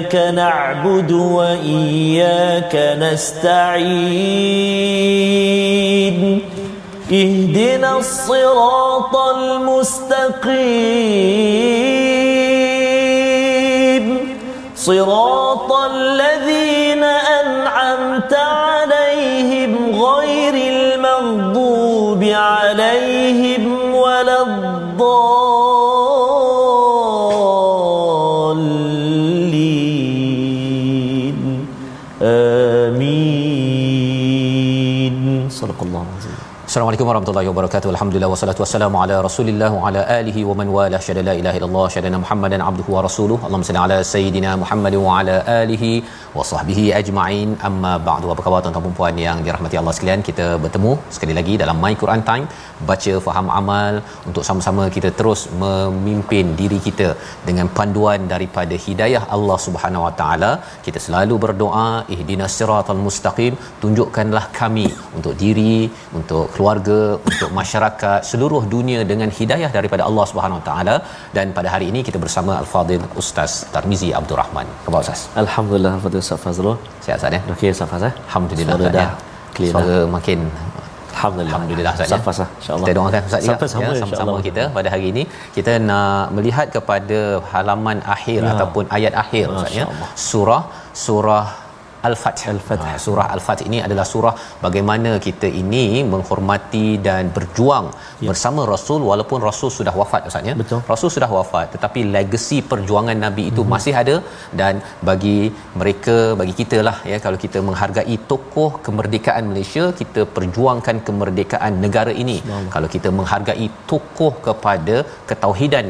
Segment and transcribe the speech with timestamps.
[0.00, 4.00] إياك نعبد وإياك نستعين.
[7.12, 10.30] اهدنا الصراط المستقيم.
[14.76, 15.49] صراط
[35.60, 36.06] صدق الله
[36.70, 37.88] Assalamualaikum warahmatullahi wabarakatuh.
[37.92, 41.86] Alhamdulillah wassalatu wassalamu ala Rasulillah wa ala alihi wa man wala syada la ilaha illallah
[41.94, 43.38] syada Muhammadan abduhu wa rasuluh.
[43.46, 45.90] Allahumma salli ala sayidina Muhammad wa ala alihi
[46.36, 47.48] wa sahbihi ajma'in.
[47.68, 48.30] Amma ba'du.
[48.34, 50.22] Apa khabar tuan-tuan dan puan yang dirahmati Allah sekalian?
[50.28, 52.46] Kita bertemu sekali lagi dalam My Quran Time,
[52.90, 53.98] baca faham amal
[54.28, 57.10] untuk sama-sama kita terus memimpin diri kita
[57.50, 60.52] dengan panduan daripada hidayah Allah Subhanahu wa taala.
[60.86, 64.88] Kita selalu berdoa, ihdinas siratal mustaqim, tunjukkanlah kami
[65.18, 65.76] untuk diri,
[66.20, 66.98] untuk keluarga,
[67.30, 70.94] untuk masyarakat seluruh dunia dengan hidayah daripada Allah Subhanahu Wa Taala
[71.36, 74.66] dan pada hari ini kita bersama Al-Fadil Ustaz Tarmizi Abdul Rahman.
[74.86, 75.20] Khabar Ustaz?
[75.44, 76.76] Alhamdulillah Fadil Ustaz Fazrul.
[77.06, 77.40] Sihat Ustaz ya?
[77.54, 78.12] Okey Ustaz Fazrul.
[78.28, 79.54] Alhamdulillah Suara Ustaz, dah ya.
[79.56, 80.40] clear Suara makin
[81.14, 81.54] Alhamdulillah.
[81.56, 82.18] Alhamdulillah Ustaz ya.
[82.18, 82.86] Ustaz Fazrul, insya-Allah.
[82.88, 84.18] Kita doakan Ustaz juga Sama-sama, ya, insya-Allah.
[84.20, 85.22] sama-sama kita pada hari ini
[85.56, 87.18] kita nak melihat kepada
[87.54, 88.52] halaman akhir Ya.
[88.54, 89.86] ataupun ayat akhir Ustaz ya.
[90.28, 90.62] Surah
[91.06, 91.44] surah
[92.08, 92.40] Al-Fath.
[92.52, 92.82] Al-Fath.
[92.86, 94.34] Ha, surah Al-Fath ini adalah surah
[94.64, 97.86] bagaimana kita ini menghormati dan berjuang
[98.24, 98.28] ya.
[98.30, 100.54] bersama Rasul walaupun Rasul sudah wafat Ustaz ya.
[100.62, 100.80] Betul.
[100.92, 103.74] Rasul sudah wafat tetapi legasi perjuangan Nabi itu mm-hmm.
[103.74, 104.16] masih ada
[104.60, 104.74] dan
[105.08, 105.38] bagi
[105.80, 112.14] mereka bagi kita lah ya kalau kita menghargai tokoh kemerdekaan Malaysia kita perjuangkan kemerdekaan negara
[112.24, 112.38] ini.
[112.74, 114.96] Kalau kita menghargai tokoh kepada
[115.30, 115.88] ketauhidan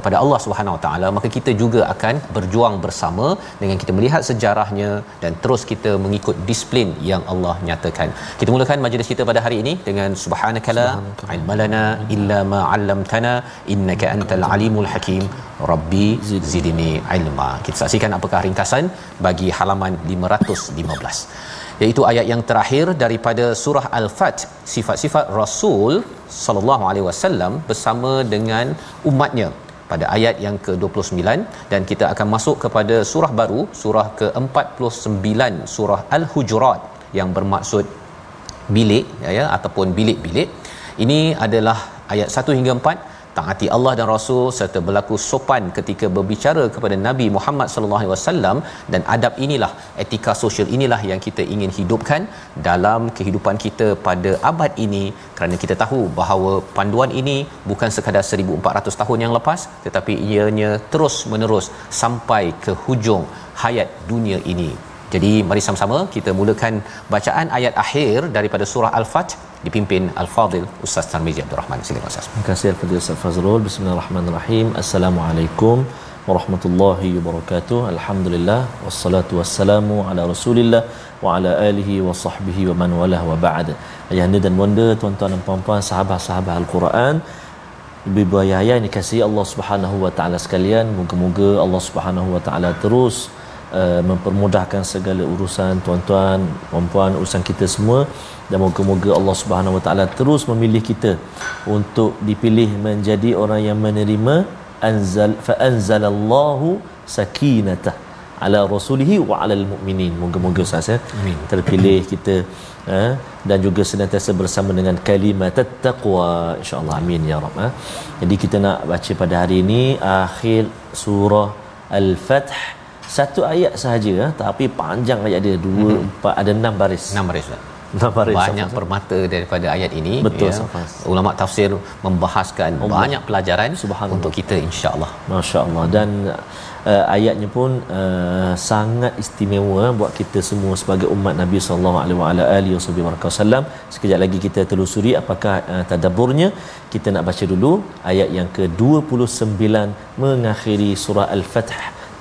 [0.00, 3.26] kepada Allah Subhanahu Wa Taala maka kita juga akan berjuang bersama
[3.62, 4.90] dengan kita melihat sejarahnya
[5.22, 8.10] dan terus kita mengikut disiplin yang Allah nyatakan.
[8.40, 10.88] Kita mulakan majlis kita pada hari ini dengan subhanakala
[11.36, 11.84] ilmalana
[12.16, 13.34] illa ma 'allamtana
[13.74, 15.24] innaka antal alimul hakim.
[15.72, 16.08] Rabbi
[16.52, 17.50] zidni ilma.
[17.64, 18.84] Kita saksikan apakah ringkasan
[19.26, 24.42] bagi halaman 515 iaitu ayat yang terakhir daripada surah al-fath
[24.74, 25.92] sifat-sifat rasul
[26.44, 28.66] sallallahu alaihi wasallam bersama dengan
[29.10, 29.48] umatnya
[29.92, 31.20] pada ayat yang ke-29
[31.72, 35.40] dan kita akan masuk kepada surah baru surah ke-49
[35.76, 36.80] surah al-hujurat
[37.18, 37.86] yang bermaksud
[38.76, 40.48] bilik ya, ya ataupun bilik-bilik.
[41.04, 41.78] Ini adalah
[42.12, 47.26] ayat 1 hingga 4 taati Allah dan Rasul serta berlaku sopan ketika berbicara kepada Nabi
[47.36, 48.56] Muhammad sallallahu alaihi wasallam.
[48.92, 49.72] Dan adab inilah
[50.04, 52.28] etika sosial inilah yang kita ingin hidupkan
[52.68, 55.04] dalam kehidupan kita pada abad ini.
[55.38, 57.36] Kerana kita tahu bahawa panduan ini
[57.70, 61.66] bukan sekadar 1400 tahun yang lepas tetapi ianya terus menerus
[62.02, 63.24] sampai ke hujung
[63.62, 64.70] hayat dunia ini
[65.14, 66.74] jadi mari sama-sama kita mulakan
[67.14, 69.32] bacaan ayat akhir daripada surah Al-Fath
[69.64, 71.78] dipimpin Al-Fadil Ustaz Tarmizi Abdul Rahman.
[71.86, 72.26] Silakan Ustaz.
[72.30, 73.60] Terima kasih Al-Fadhil Ustaz Fazrul.
[73.68, 74.66] Bismillahirrahmanirrahim.
[74.82, 75.76] Assalamualaikum
[76.28, 77.80] warahmatullahi wabarakatuh.
[77.94, 80.82] Alhamdulillah wassalatu wassalamu ala Rasulillah
[81.24, 83.68] wa ala alihi wa sahbihi wa man walah wa ba'd.
[84.12, 87.14] Ayahanda dan bonda, tuan-tuan dan puan-puan, sahabat-sahabat Al-Quran,
[88.08, 93.16] ibu-ibu ayah-ayah yang dikasihi Allah Subhanahu wa taala sekalian, moga-moga Allah Subhanahu wa taala terus
[93.78, 96.40] uh, mempermudahkan segala urusan tuan-tuan,
[96.70, 98.00] puan-puan, urusan kita semua.
[98.50, 101.12] Dan moga-moga Allah Subhanahu Wa Taala terus memilih kita
[101.76, 104.36] untuk dipilih menjadi orang yang menerima
[104.88, 106.68] anzal fa anzalallahu
[107.16, 107.94] sakinatah
[108.44, 110.12] ala rasulihi wa ala almu'minin.
[110.22, 110.98] Moga-moga Ustaz ya.
[111.20, 111.36] Amin.
[111.52, 112.36] terpilih kita
[112.98, 113.12] eh,
[113.48, 116.96] dan juga senantiasa bersama dengan kalimat taqwa insyaallah.
[117.02, 117.72] Amin ya rab eh.
[118.20, 120.62] jadi kita nak baca pada hari ini akhir
[121.02, 121.48] surah
[122.00, 122.52] al-fath
[123.16, 127.46] satu ayat sahaja eh, tapi panjang ayat dia dua empat ada enam baris Enam baris
[127.48, 127.62] Ustaz.
[127.96, 130.90] enam baris Banyak permata daripada ayat ini Betul, Safas.
[131.12, 131.70] Ulama tafsir
[132.06, 132.98] membahaskan Allah.
[133.02, 134.16] banyak pelajaran Subhanallah.
[134.16, 135.10] untuk kita insya-Allah.
[135.32, 137.70] Masya Allah dan uh, ayatnya pun
[138.00, 141.98] uh, sangat istimewa buat kita semua sebagai umat Nabi sallallahu
[142.30, 143.64] alaihi wasallam.
[143.94, 146.50] Sekejap lagi kita telusuri apakah uh, tadabburnya.
[146.94, 147.72] Kita nak baca dulu
[148.12, 149.62] ayat yang ke-29
[150.24, 151.72] mengakhiri surah Al-Fath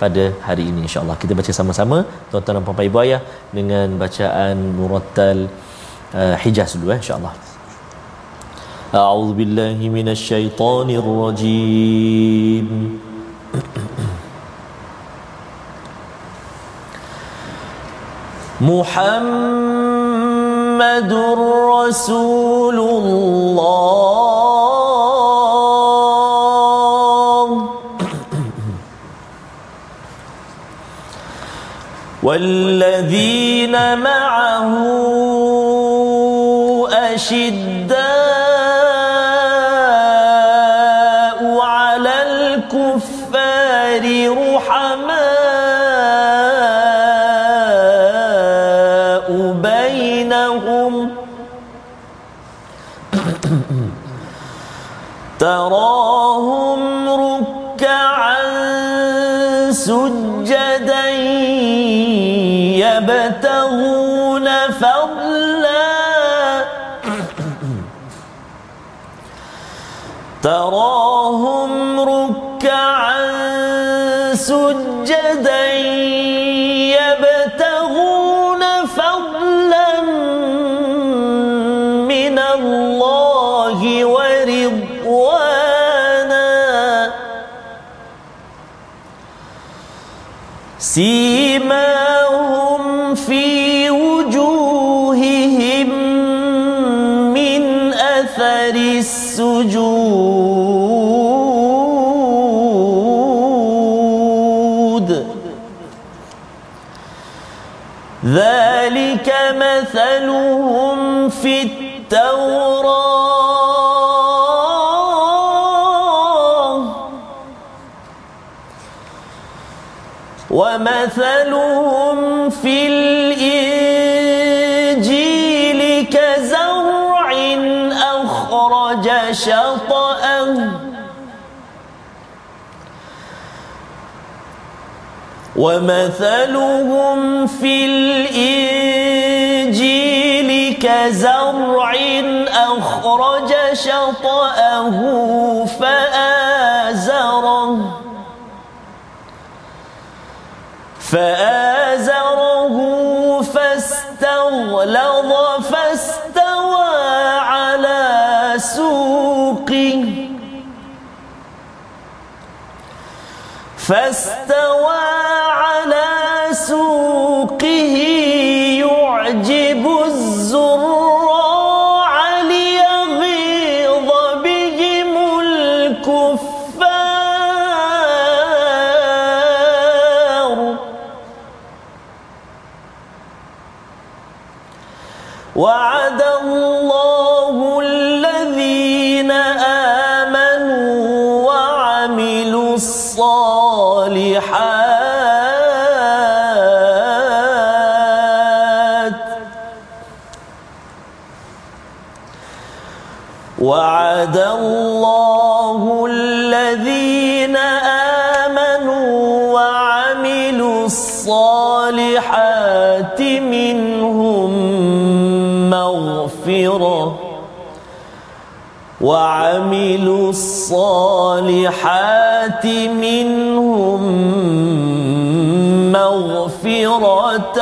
[0.03, 1.17] pada hari ini insya-Allah.
[1.23, 1.99] Kita baca sama-sama
[2.31, 3.21] tuan-tuan dan puan-puan ibu ayah
[3.59, 5.39] dengan bacaan murattal
[6.21, 7.35] uh, Hijaz dulu eh insya-Allah.
[8.95, 12.69] A'udzu billahi minasyaitonir rajim.
[18.61, 20.01] محمد
[21.13, 24.08] رسول الله
[32.24, 34.72] والذين معه
[40.20, 44.04] أشداء على الكفار
[48.20, 49.28] رحماء
[49.64, 51.12] بينهم
[55.40, 55.99] تراهم
[70.44, 73.30] تراهم ركعا
[74.34, 75.74] سجدا
[76.96, 80.02] يبتغون فضلا
[82.08, 85.70] من الله ورضوانا.
[90.80, 92.82] سيماهم
[93.16, 95.90] في وجوههم
[97.34, 99.99] من أثر السجود.
[115.50, 116.84] التوراة
[120.52, 124.20] ومثلهم في الإنجيل
[126.06, 127.32] كزرع
[128.24, 130.70] أخرج شطأه
[135.56, 138.80] ومثلهم في الإنجيل
[141.00, 141.94] كزرع
[142.48, 145.00] أخرج شطأه
[145.80, 147.68] فآزره.
[151.00, 152.78] فآزره
[153.42, 155.32] فاستغلظ
[155.72, 156.90] فاستوى
[157.40, 158.04] على
[158.58, 160.04] سوقه.
[163.78, 164.79] فاستوى
[216.78, 217.16] مغفرة
[219.02, 221.86] وعملوا الصالحات
[223.06, 224.02] منهم
[225.92, 227.60] مغفرة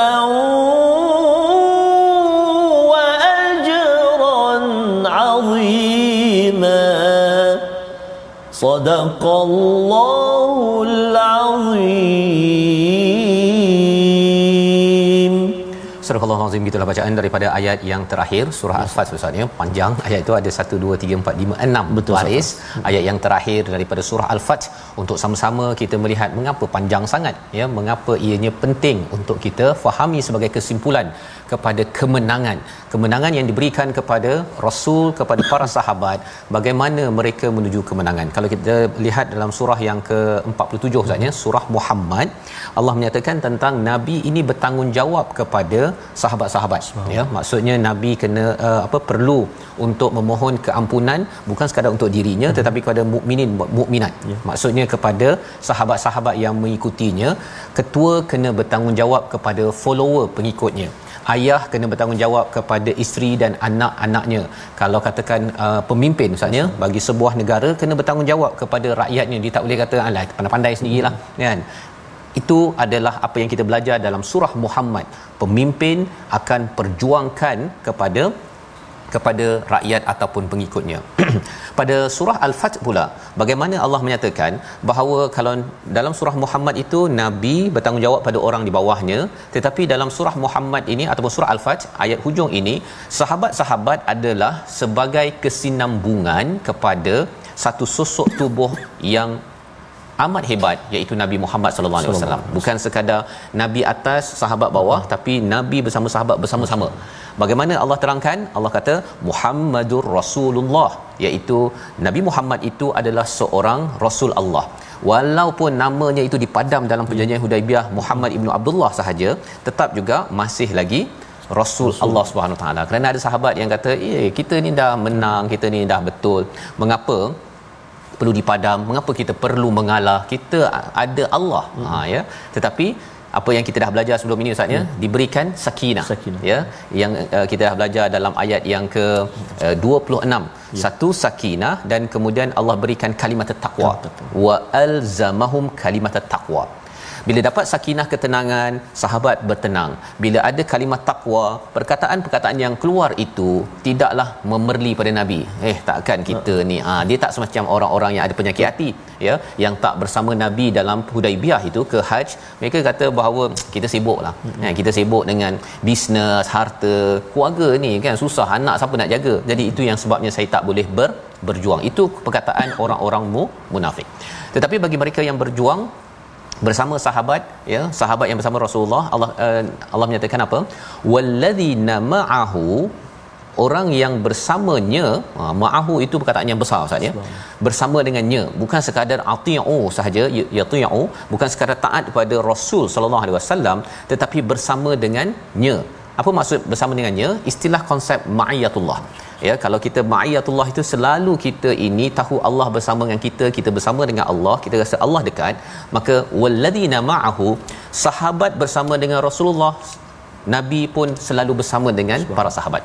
[2.90, 4.52] وأجرا
[5.06, 6.88] عظيما.
[8.52, 10.17] صدق الله
[16.58, 19.46] Azim gitulah bacaan daripada ayat yang terakhir surah Al-Fat Ustaz ya.
[19.60, 22.48] Panjang ayat itu ada 1 2 3 4 5 6 Betul, baris
[22.90, 24.62] ayat yang terakhir daripada surah Al-Fat.
[25.02, 30.50] Untuk sama-sama kita melihat mengapa panjang sangat ya mengapa ianya penting untuk kita fahami sebagai
[30.56, 31.10] kesimpulan
[31.52, 32.58] kepada kemenangan.
[32.94, 34.32] Kemenangan yang diberikan kepada
[34.66, 36.20] rasul kepada para sahabat
[36.58, 38.34] bagaimana mereka menuju kemenangan.
[38.38, 42.28] Kalau kita lihat dalam surah yang ke-47 Ustaz ya surah Muhammad
[42.80, 45.82] Allah menyatakan tentang nabi ini bertanggungjawab kepada
[46.56, 49.40] sahabat-sahabat ya maksudnya nabi kena uh, apa perlu
[49.86, 52.58] untuk memohon keampunan bukan sekadar untuk dirinya hmm.
[52.60, 53.50] tetapi kepada mukminin
[53.80, 54.14] mukminat.
[54.32, 54.38] Ya.
[54.50, 55.30] maksudnya kepada
[55.70, 57.30] sahabat-sahabat yang mengikutinya.
[57.78, 60.90] Ketua kena bertanggungjawab kepada follower pengikutnya.
[61.34, 64.42] Ayah kena bertanggungjawab kepada isteri dan anak-anaknya.
[64.82, 69.40] Kalau katakan uh, pemimpin misalnya bagi sebuah negara kena bertanggungjawab kepada rakyatnya.
[69.46, 71.14] Dia tak boleh kata alah pandai-pandai sendirilah.
[71.44, 71.62] Kan
[72.40, 75.06] itu adalah apa yang kita belajar dalam surah Muhammad
[75.42, 75.98] pemimpin
[76.40, 78.24] akan perjuangkan kepada
[79.14, 81.00] kepada rakyat ataupun pengikutnya.
[81.80, 83.06] Pada surah Al-Fath pula,
[83.42, 85.54] bagaimana Allah menyatakan bahawa kalau
[85.98, 89.20] dalam surah Muhammad itu nabi bertanggungjawab pada orang di bawahnya,
[89.56, 92.76] tetapi dalam surah Muhammad ini ataupun surah Al-Fath ayat hujung ini,
[93.20, 97.16] sahabat-sahabat adalah sebagai kesinambungan kepada
[97.66, 98.72] satu sosok tubuh
[99.16, 99.32] yang
[100.26, 102.44] amat hebat iaitu Nabi Muhammad sallallahu alaihi wasallam.
[102.58, 103.20] Bukan sekadar
[103.62, 106.88] nabi atas sahabat bawah tapi nabi bersama sahabat bersama-sama.
[107.42, 108.40] Bagaimana Allah terangkan?
[108.58, 108.96] Allah kata
[109.30, 110.90] Muhammadur Rasulullah
[111.26, 111.60] iaitu
[112.08, 114.66] Nabi Muhammad itu adalah seorang rasul Allah.
[115.10, 119.32] Walaupun namanya itu dipadam dalam perjanjian Hudaibiyah Muhammad ibnu Abdullah sahaja
[119.68, 121.02] tetap juga masih lagi
[121.60, 122.04] Rasul, Rasul.
[122.06, 122.82] Allah Subhanahu taala.
[122.90, 126.42] Kerana ada sahabat yang kata eh kita ni dah menang kita ni dah betul.
[126.82, 127.18] Mengapa
[128.20, 130.60] perlu dipadam mengapa kita perlu mengalah kita
[131.04, 131.64] ada Allah.
[131.76, 131.88] Hmm.
[131.90, 132.22] ha ya.
[132.56, 132.88] Tetapi
[133.40, 134.82] apa yang kita dah belajar sebelum ini ustaz ya?
[134.84, 134.94] Hmm.
[135.04, 136.42] diberikan sakinah, sakinah.
[136.52, 136.60] ya?
[137.02, 139.06] Yang uh, kita dah belajar dalam ayat yang ke
[139.68, 140.82] uh, 26 ya.
[140.84, 143.94] satu sakinah dan kemudian Allah berikan kalimat taqwa.
[144.46, 146.66] Wa alzamahum kalimat taqwa
[147.28, 149.92] bila dapat sakinah ketenangan sahabat bertenang.
[150.24, 151.44] Bila ada kalimat takwa
[151.76, 153.52] perkataan-perkataan yang keluar itu
[153.88, 155.40] tidaklah memerli pada nabi.
[155.72, 158.90] Eh takkan kita ni ah dia tak semacam orang-orang yang ada penyakit hati
[159.28, 163.44] ya yang tak bersama nabi dalam Hudaibiyah itu ke haji mereka kata bahawa
[163.76, 164.34] kita sibuklah.
[164.46, 164.66] Hmm.
[164.66, 165.54] eh, kita sibuk dengan
[165.88, 166.96] bisnes harta
[167.32, 168.16] keluarga ni kan?
[168.24, 169.36] Susah anak siapa nak jaga?
[169.52, 171.12] Jadi itu yang sebabnya saya tak boleh ber
[171.48, 171.82] berjuang.
[171.90, 173.44] Itu perkataan orang-orang mu
[173.74, 174.08] munafik.
[174.56, 175.82] Tetapi bagi mereka yang berjuang
[176.66, 177.42] bersama sahabat
[177.74, 180.60] ya sahabat yang bersama Rasulullah Allah uh, Allah menyatakan apa?
[181.14, 182.66] Walladzina ma'ahu
[183.66, 185.06] orang yang bersamanya
[185.42, 187.14] uh, ma'ahu itu perkataan yang besar Ustaz ya.
[187.68, 190.26] Bersama dengannya bukan sekadar ati'u sahaja
[190.60, 193.80] yati'u bukan sekadar taat kepada Rasul sallallahu alaihi wasallam
[194.14, 195.78] tetapi bersama dengannya
[196.22, 197.30] apa maksud bersama dengannya?
[197.52, 199.00] Istilah konsep ma'iyatullah.
[199.48, 204.02] Ya kalau kita ma'iyatullah itu selalu kita ini tahu Allah bersama dengan kita kita bersama
[204.10, 205.56] dengan Allah kita rasa Allah dekat
[205.96, 207.50] maka walladzina ma'ahu
[208.06, 209.72] sahabat bersama dengan Rasulullah
[210.56, 212.82] Nabi pun selalu bersama dengan para sahabat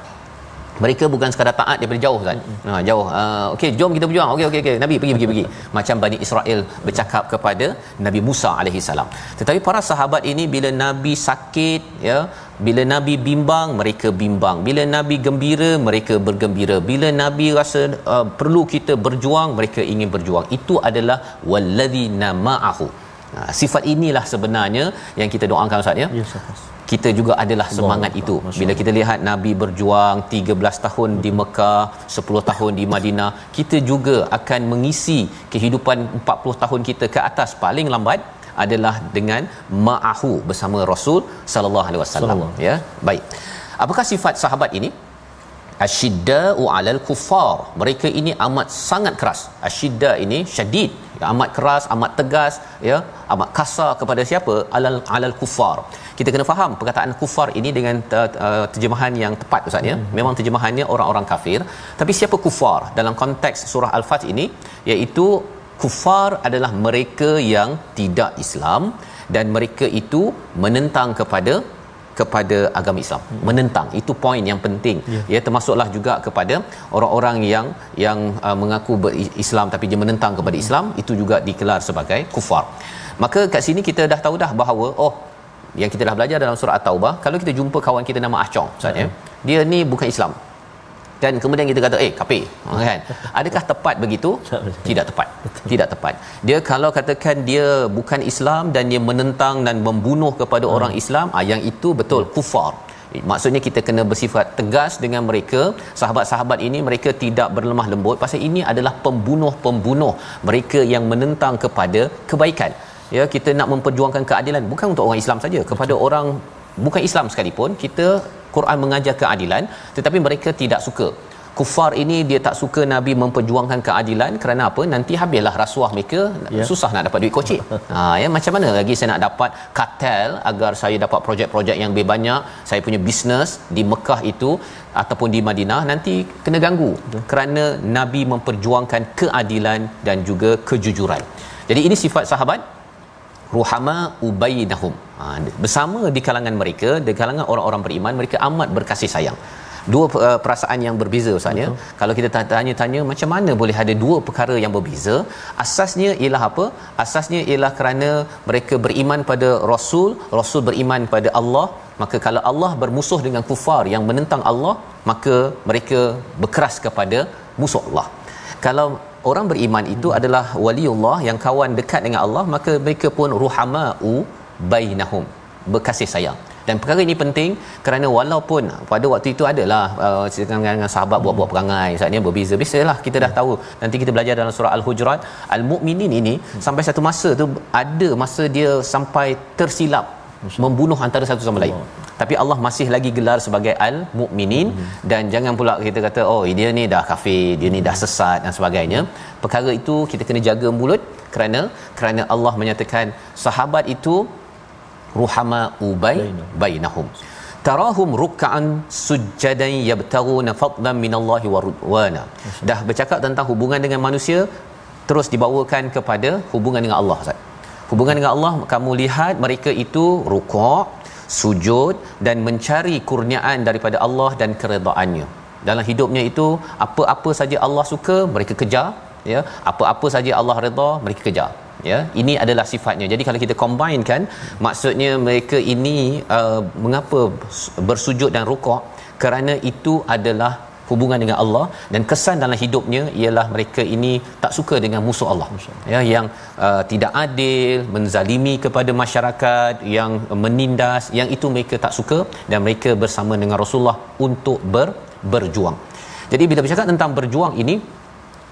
[0.84, 3.04] mereka bukan sekadar taat daripada jauh kan ha jauh.
[3.20, 4.30] Uh, okey jom kita berjuang.
[4.34, 4.76] Okey okey okey.
[4.84, 5.44] Nabi pergi pergi pergi.
[5.76, 7.66] Macam bani Israel bercakap kepada
[8.06, 9.08] Nabi Musa alaihi salam.
[9.40, 12.18] Tetapi para sahabat ini bila nabi sakit ya
[12.66, 14.58] bila nabi bimbang mereka bimbang.
[14.68, 16.78] Bila nabi gembira mereka bergembira.
[16.90, 17.82] Bila nabi rasa
[18.14, 20.46] uh, perlu kita berjuang mereka ingin berjuang.
[20.58, 21.18] Itu adalah
[21.52, 22.88] walladzina ma'ahu.
[23.32, 24.84] Ha, sifat inilah sebenarnya
[25.20, 26.08] yang kita doakan Ustaz ya.
[26.20, 26.36] Yes,
[26.92, 28.37] kita juga adalah semangat itu.
[28.61, 31.82] Bila kita lihat Nabi berjuang 13 tahun di Mekah,
[32.18, 35.20] 10 tahun di Madinah, kita juga akan mengisi
[35.54, 38.20] kehidupan 40 tahun kita ke atas paling lambat
[38.64, 39.42] adalah dengan
[39.87, 41.20] ma'ahu bersama Rasul
[41.54, 42.75] sallallahu alaihi wasallam ya.
[43.08, 43.22] Baik.
[43.84, 44.90] Apakah sifat sahabat ini?
[45.87, 47.54] Asyidda'u 'alal kuffar.
[47.80, 49.40] Mereka ini amat sangat keras.
[49.68, 52.55] Asyidda ini syadid, ya, amat keras, amat tegas,
[52.88, 52.99] ya,
[53.35, 54.55] amat kasar kepada siapa?
[54.75, 55.76] 'alal 'alal kuffar.
[56.19, 59.97] Kita kena faham perkataan kufar ini dengan uh, terjemahan yang tepat ustaz ya.
[59.97, 60.07] Hmm.
[60.19, 61.61] Memang terjemahannya orang-orang kafir,
[62.00, 64.47] tapi siapa kufar dalam konteks surah Al-Fath ini
[64.93, 65.26] iaitu
[65.83, 68.83] kufar adalah mereka yang tidak Islam
[69.35, 70.23] dan mereka itu
[70.64, 71.55] menentang kepada
[72.21, 73.42] kepada agama Islam hmm.
[73.49, 75.25] menentang itu poin yang penting yeah.
[75.35, 76.57] ya termasuklah juga kepada
[76.99, 77.66] orang-orang yang
[78.04, 80.64] yang uh, mengaku berislam tapi dia menentang kepada hmm.
[80.64, 82.64] Islam itu juga dikelar sebagai kufar
[83.25, 85.14] maka kat sini kita dah tahu dah bahawa oh
[85.83, 89.02] yang kita dah belajar dalam surah at-taubah kalau kita jumpa kawan kita nama Ahcong ustaz
[89.02, 89.21] ya hmm.
[89.49, 90.33] dia ni bukan Islam
[91.23, 92.45] dan kemudian kita kata eh kafir
[92.88, 93.00] kan?
[93.41, 94.31] Adakah tepat begitu?
[94.88, 95.29] Tidak tepat.
[95.73, 96.14] Tidak tepat.
[96.49, 97.67] Dia kalau katakan dia
[97.99, 100.76] bukan Islam dan dia menentang dan membunuh kepada hmm.
[100.76, 102.33] orang Islam ah yang itu betul hmm.
[102.37, 102.73] kufar.
[103.31, 105.62] Maksudnya kita kena bersifat tegas dengan mereka.
[106.00, 108.17] Sahabat-sahabat ini mereka tidak berlemah lembut.
[108.23, 110.14] Pasal ini adalah pembunuh-pembunuh.
[110.49, 112.73] Mereka yang menentang kepada kebaikan.
[113.17, 115.61] Ya kita nak memperjuangkan keadilan bukan untuk orang Islam saja.
[115.71, 116.26] Kepada orang
[116.87, 118.07] bukan Islam sekalipun kita
[118.56, 119.64] Quran mengajar keadilan
[119.99, 121.09] tetapi mereka tidak suka.
[121.59, 124.32] Kufar ini dia tak suka nabi memperjuangkan keadilan.
[124.42, 124.82] Kerana apa?
[124.92, 126.21] Nanti habislah rasuah mereka.
[126.56, 126.66] Yeah.
[126.71, 127.61] susah nak dapat duit kocik.
[127.94, 132.06] Ha ya macam mana lagi saya nak dapat kartel agar saya dapat projek-projek yang lebih
[132.12, 132.40] banyak?
[132.68, 134.50] Saya punya bisnes di Mekah itu
[135.02, 136.92] ataupun di Madinah nanti kena ganggu.
[136.97, 137.25] Yeah.
[137.30, 137.64] kerana
[137.99, 141.23] nabi memperjuangkan keadilan dan juga kejujuran.
[141.68, 142.61] Jadi ini sifat sahabat
[143.56, 143.97] ruhama
[144.28, 145.25] ubainahum ha,
[145.64, 149.38] bersama di kalangan mereka di kalangan orang-orang beriman mereka amat berkasih sayang.
[149.92, 151.68] Dua uh, perasaan yang berbeza ustaz ya.
[152.00, 155.16] Kalau kita tanya-tanya macam mana boleh ada dua perkara yang berbeza?
[155.64, 156.64] Asasnya ialah apa?
[157.04, 158.11] Asasnya ialah kerana
[158.49, 161.66] mereka beriman pada rasul rasul beriman pada Allah.
[162.02, 164.75] Maka kalau Allah bermusuh dengan kufar yang menentang Allah
[165.11, 165.37] maka
[165.71, 166.00] mereka
[166.42, 167.21] berkeras kepada
[167.62, 168.06] musuh Allah.
[168.66, 168.87] Kalau
[169.31, 174.14] orang beriman itu adalah waliullah yang kawan dekat dengan Allah maka mereka pun ruhamau
[174.73, 175.26] bainahum
[175.75, 176.38] berkasih sayang.
[176.67, 177.50] Dan perkara ini penting
[177.87, 183.19] kerana walaupun pada waktu itu adalah uh, dengan sahabat buat-buat perangai saatnya berbeza biasalah kita
[183.25, 183.52] dah tahu.
[183.83, 185.21] Nanti kita belajar dalam surah al-hujurat
[185.57, 186.35] al-mukminin ini
[186.67, 187.47] sampai satu masa tu
[187.83, 189.26] ada masa dia sampai
[189.61, 190.07] tersilap
[190.64, 191.75] membunuh antara satu sama lain
[192.23, 194.69] tapi Allah masih lagi gelar sebagai al-mukminin
[195.11, 198.52] dan jangan pula kita kata oh dia ni dah kafir dia ni dah sesat dan
[198.59, 199.00] sebagainya.
[199.43, 201.02] Perkara itu kita kena jaga mulut
[201.35, 201.61] kerana
[201.99, 203.07] kerana Allah menyatakan
[203.45, 204.14] sahabat itu
[205.21, 206.19] ruhama ubay
[206.62, 207.09] bainahum.
[207.67, 208.64] tarahum ruk'an
[209.07, 212.23] sujjadan yabtaguna fadlan minallahi wa ridwana.
[212.69, 214.41] Dah bercakap tentang hubungan dengan manusia
[215.09, 217.38] terus dibawakan kepada hubungan dengan Allah Ustaz.
[217.91, 220.87] Hubungan dengan Allah kamu lihat mereka itu rukuk
[221.40, 221.94] sujud
[222.26, 225.26] dan mencari kurniaan daripada Allah dan keredaannya.
[225.68, 226.46] Dalam hidupnya itu
[226.86, 228.88] apa-apa saja Allah suka mereka kejar
[229.32, 229.40] ya.
[229.70, 231.50] Apa-apa saja Allah redha mereka kejar
[231.90, 231.98] ya.
[232.22, 233.06] Ini adalah sifatnya.
[233.12, 234.24] Jadi kalau kita combine kan
[234.66, 235.96] maksudnya mereka ini
[236.38, 237.20] uh, mengapa
[237.90, 238.82] bersujud dan rukuk?
[239.22, 240.52] Kerana itu adalah
[240.92, 244.12] hubungan dengan Allah dan kesan dalam hidupnya ialah mereka ini
[244.44, 245.49] tak suka dengan musuh Allah.
[245.94, 246.26] Ya yang
[246.66, 250.12] uh, tidak adil menzalimi kepada masyarakat yang
[250.44, 252.18] menindas yang itu mereka tak suka
[252.50, 254.88] dan mereka bersama dengan Rasulullah untuk ber,
[255.34, 255.78] berjuang.
[256.32, 257.75] Jadi bila bercakap tentang berjuang ini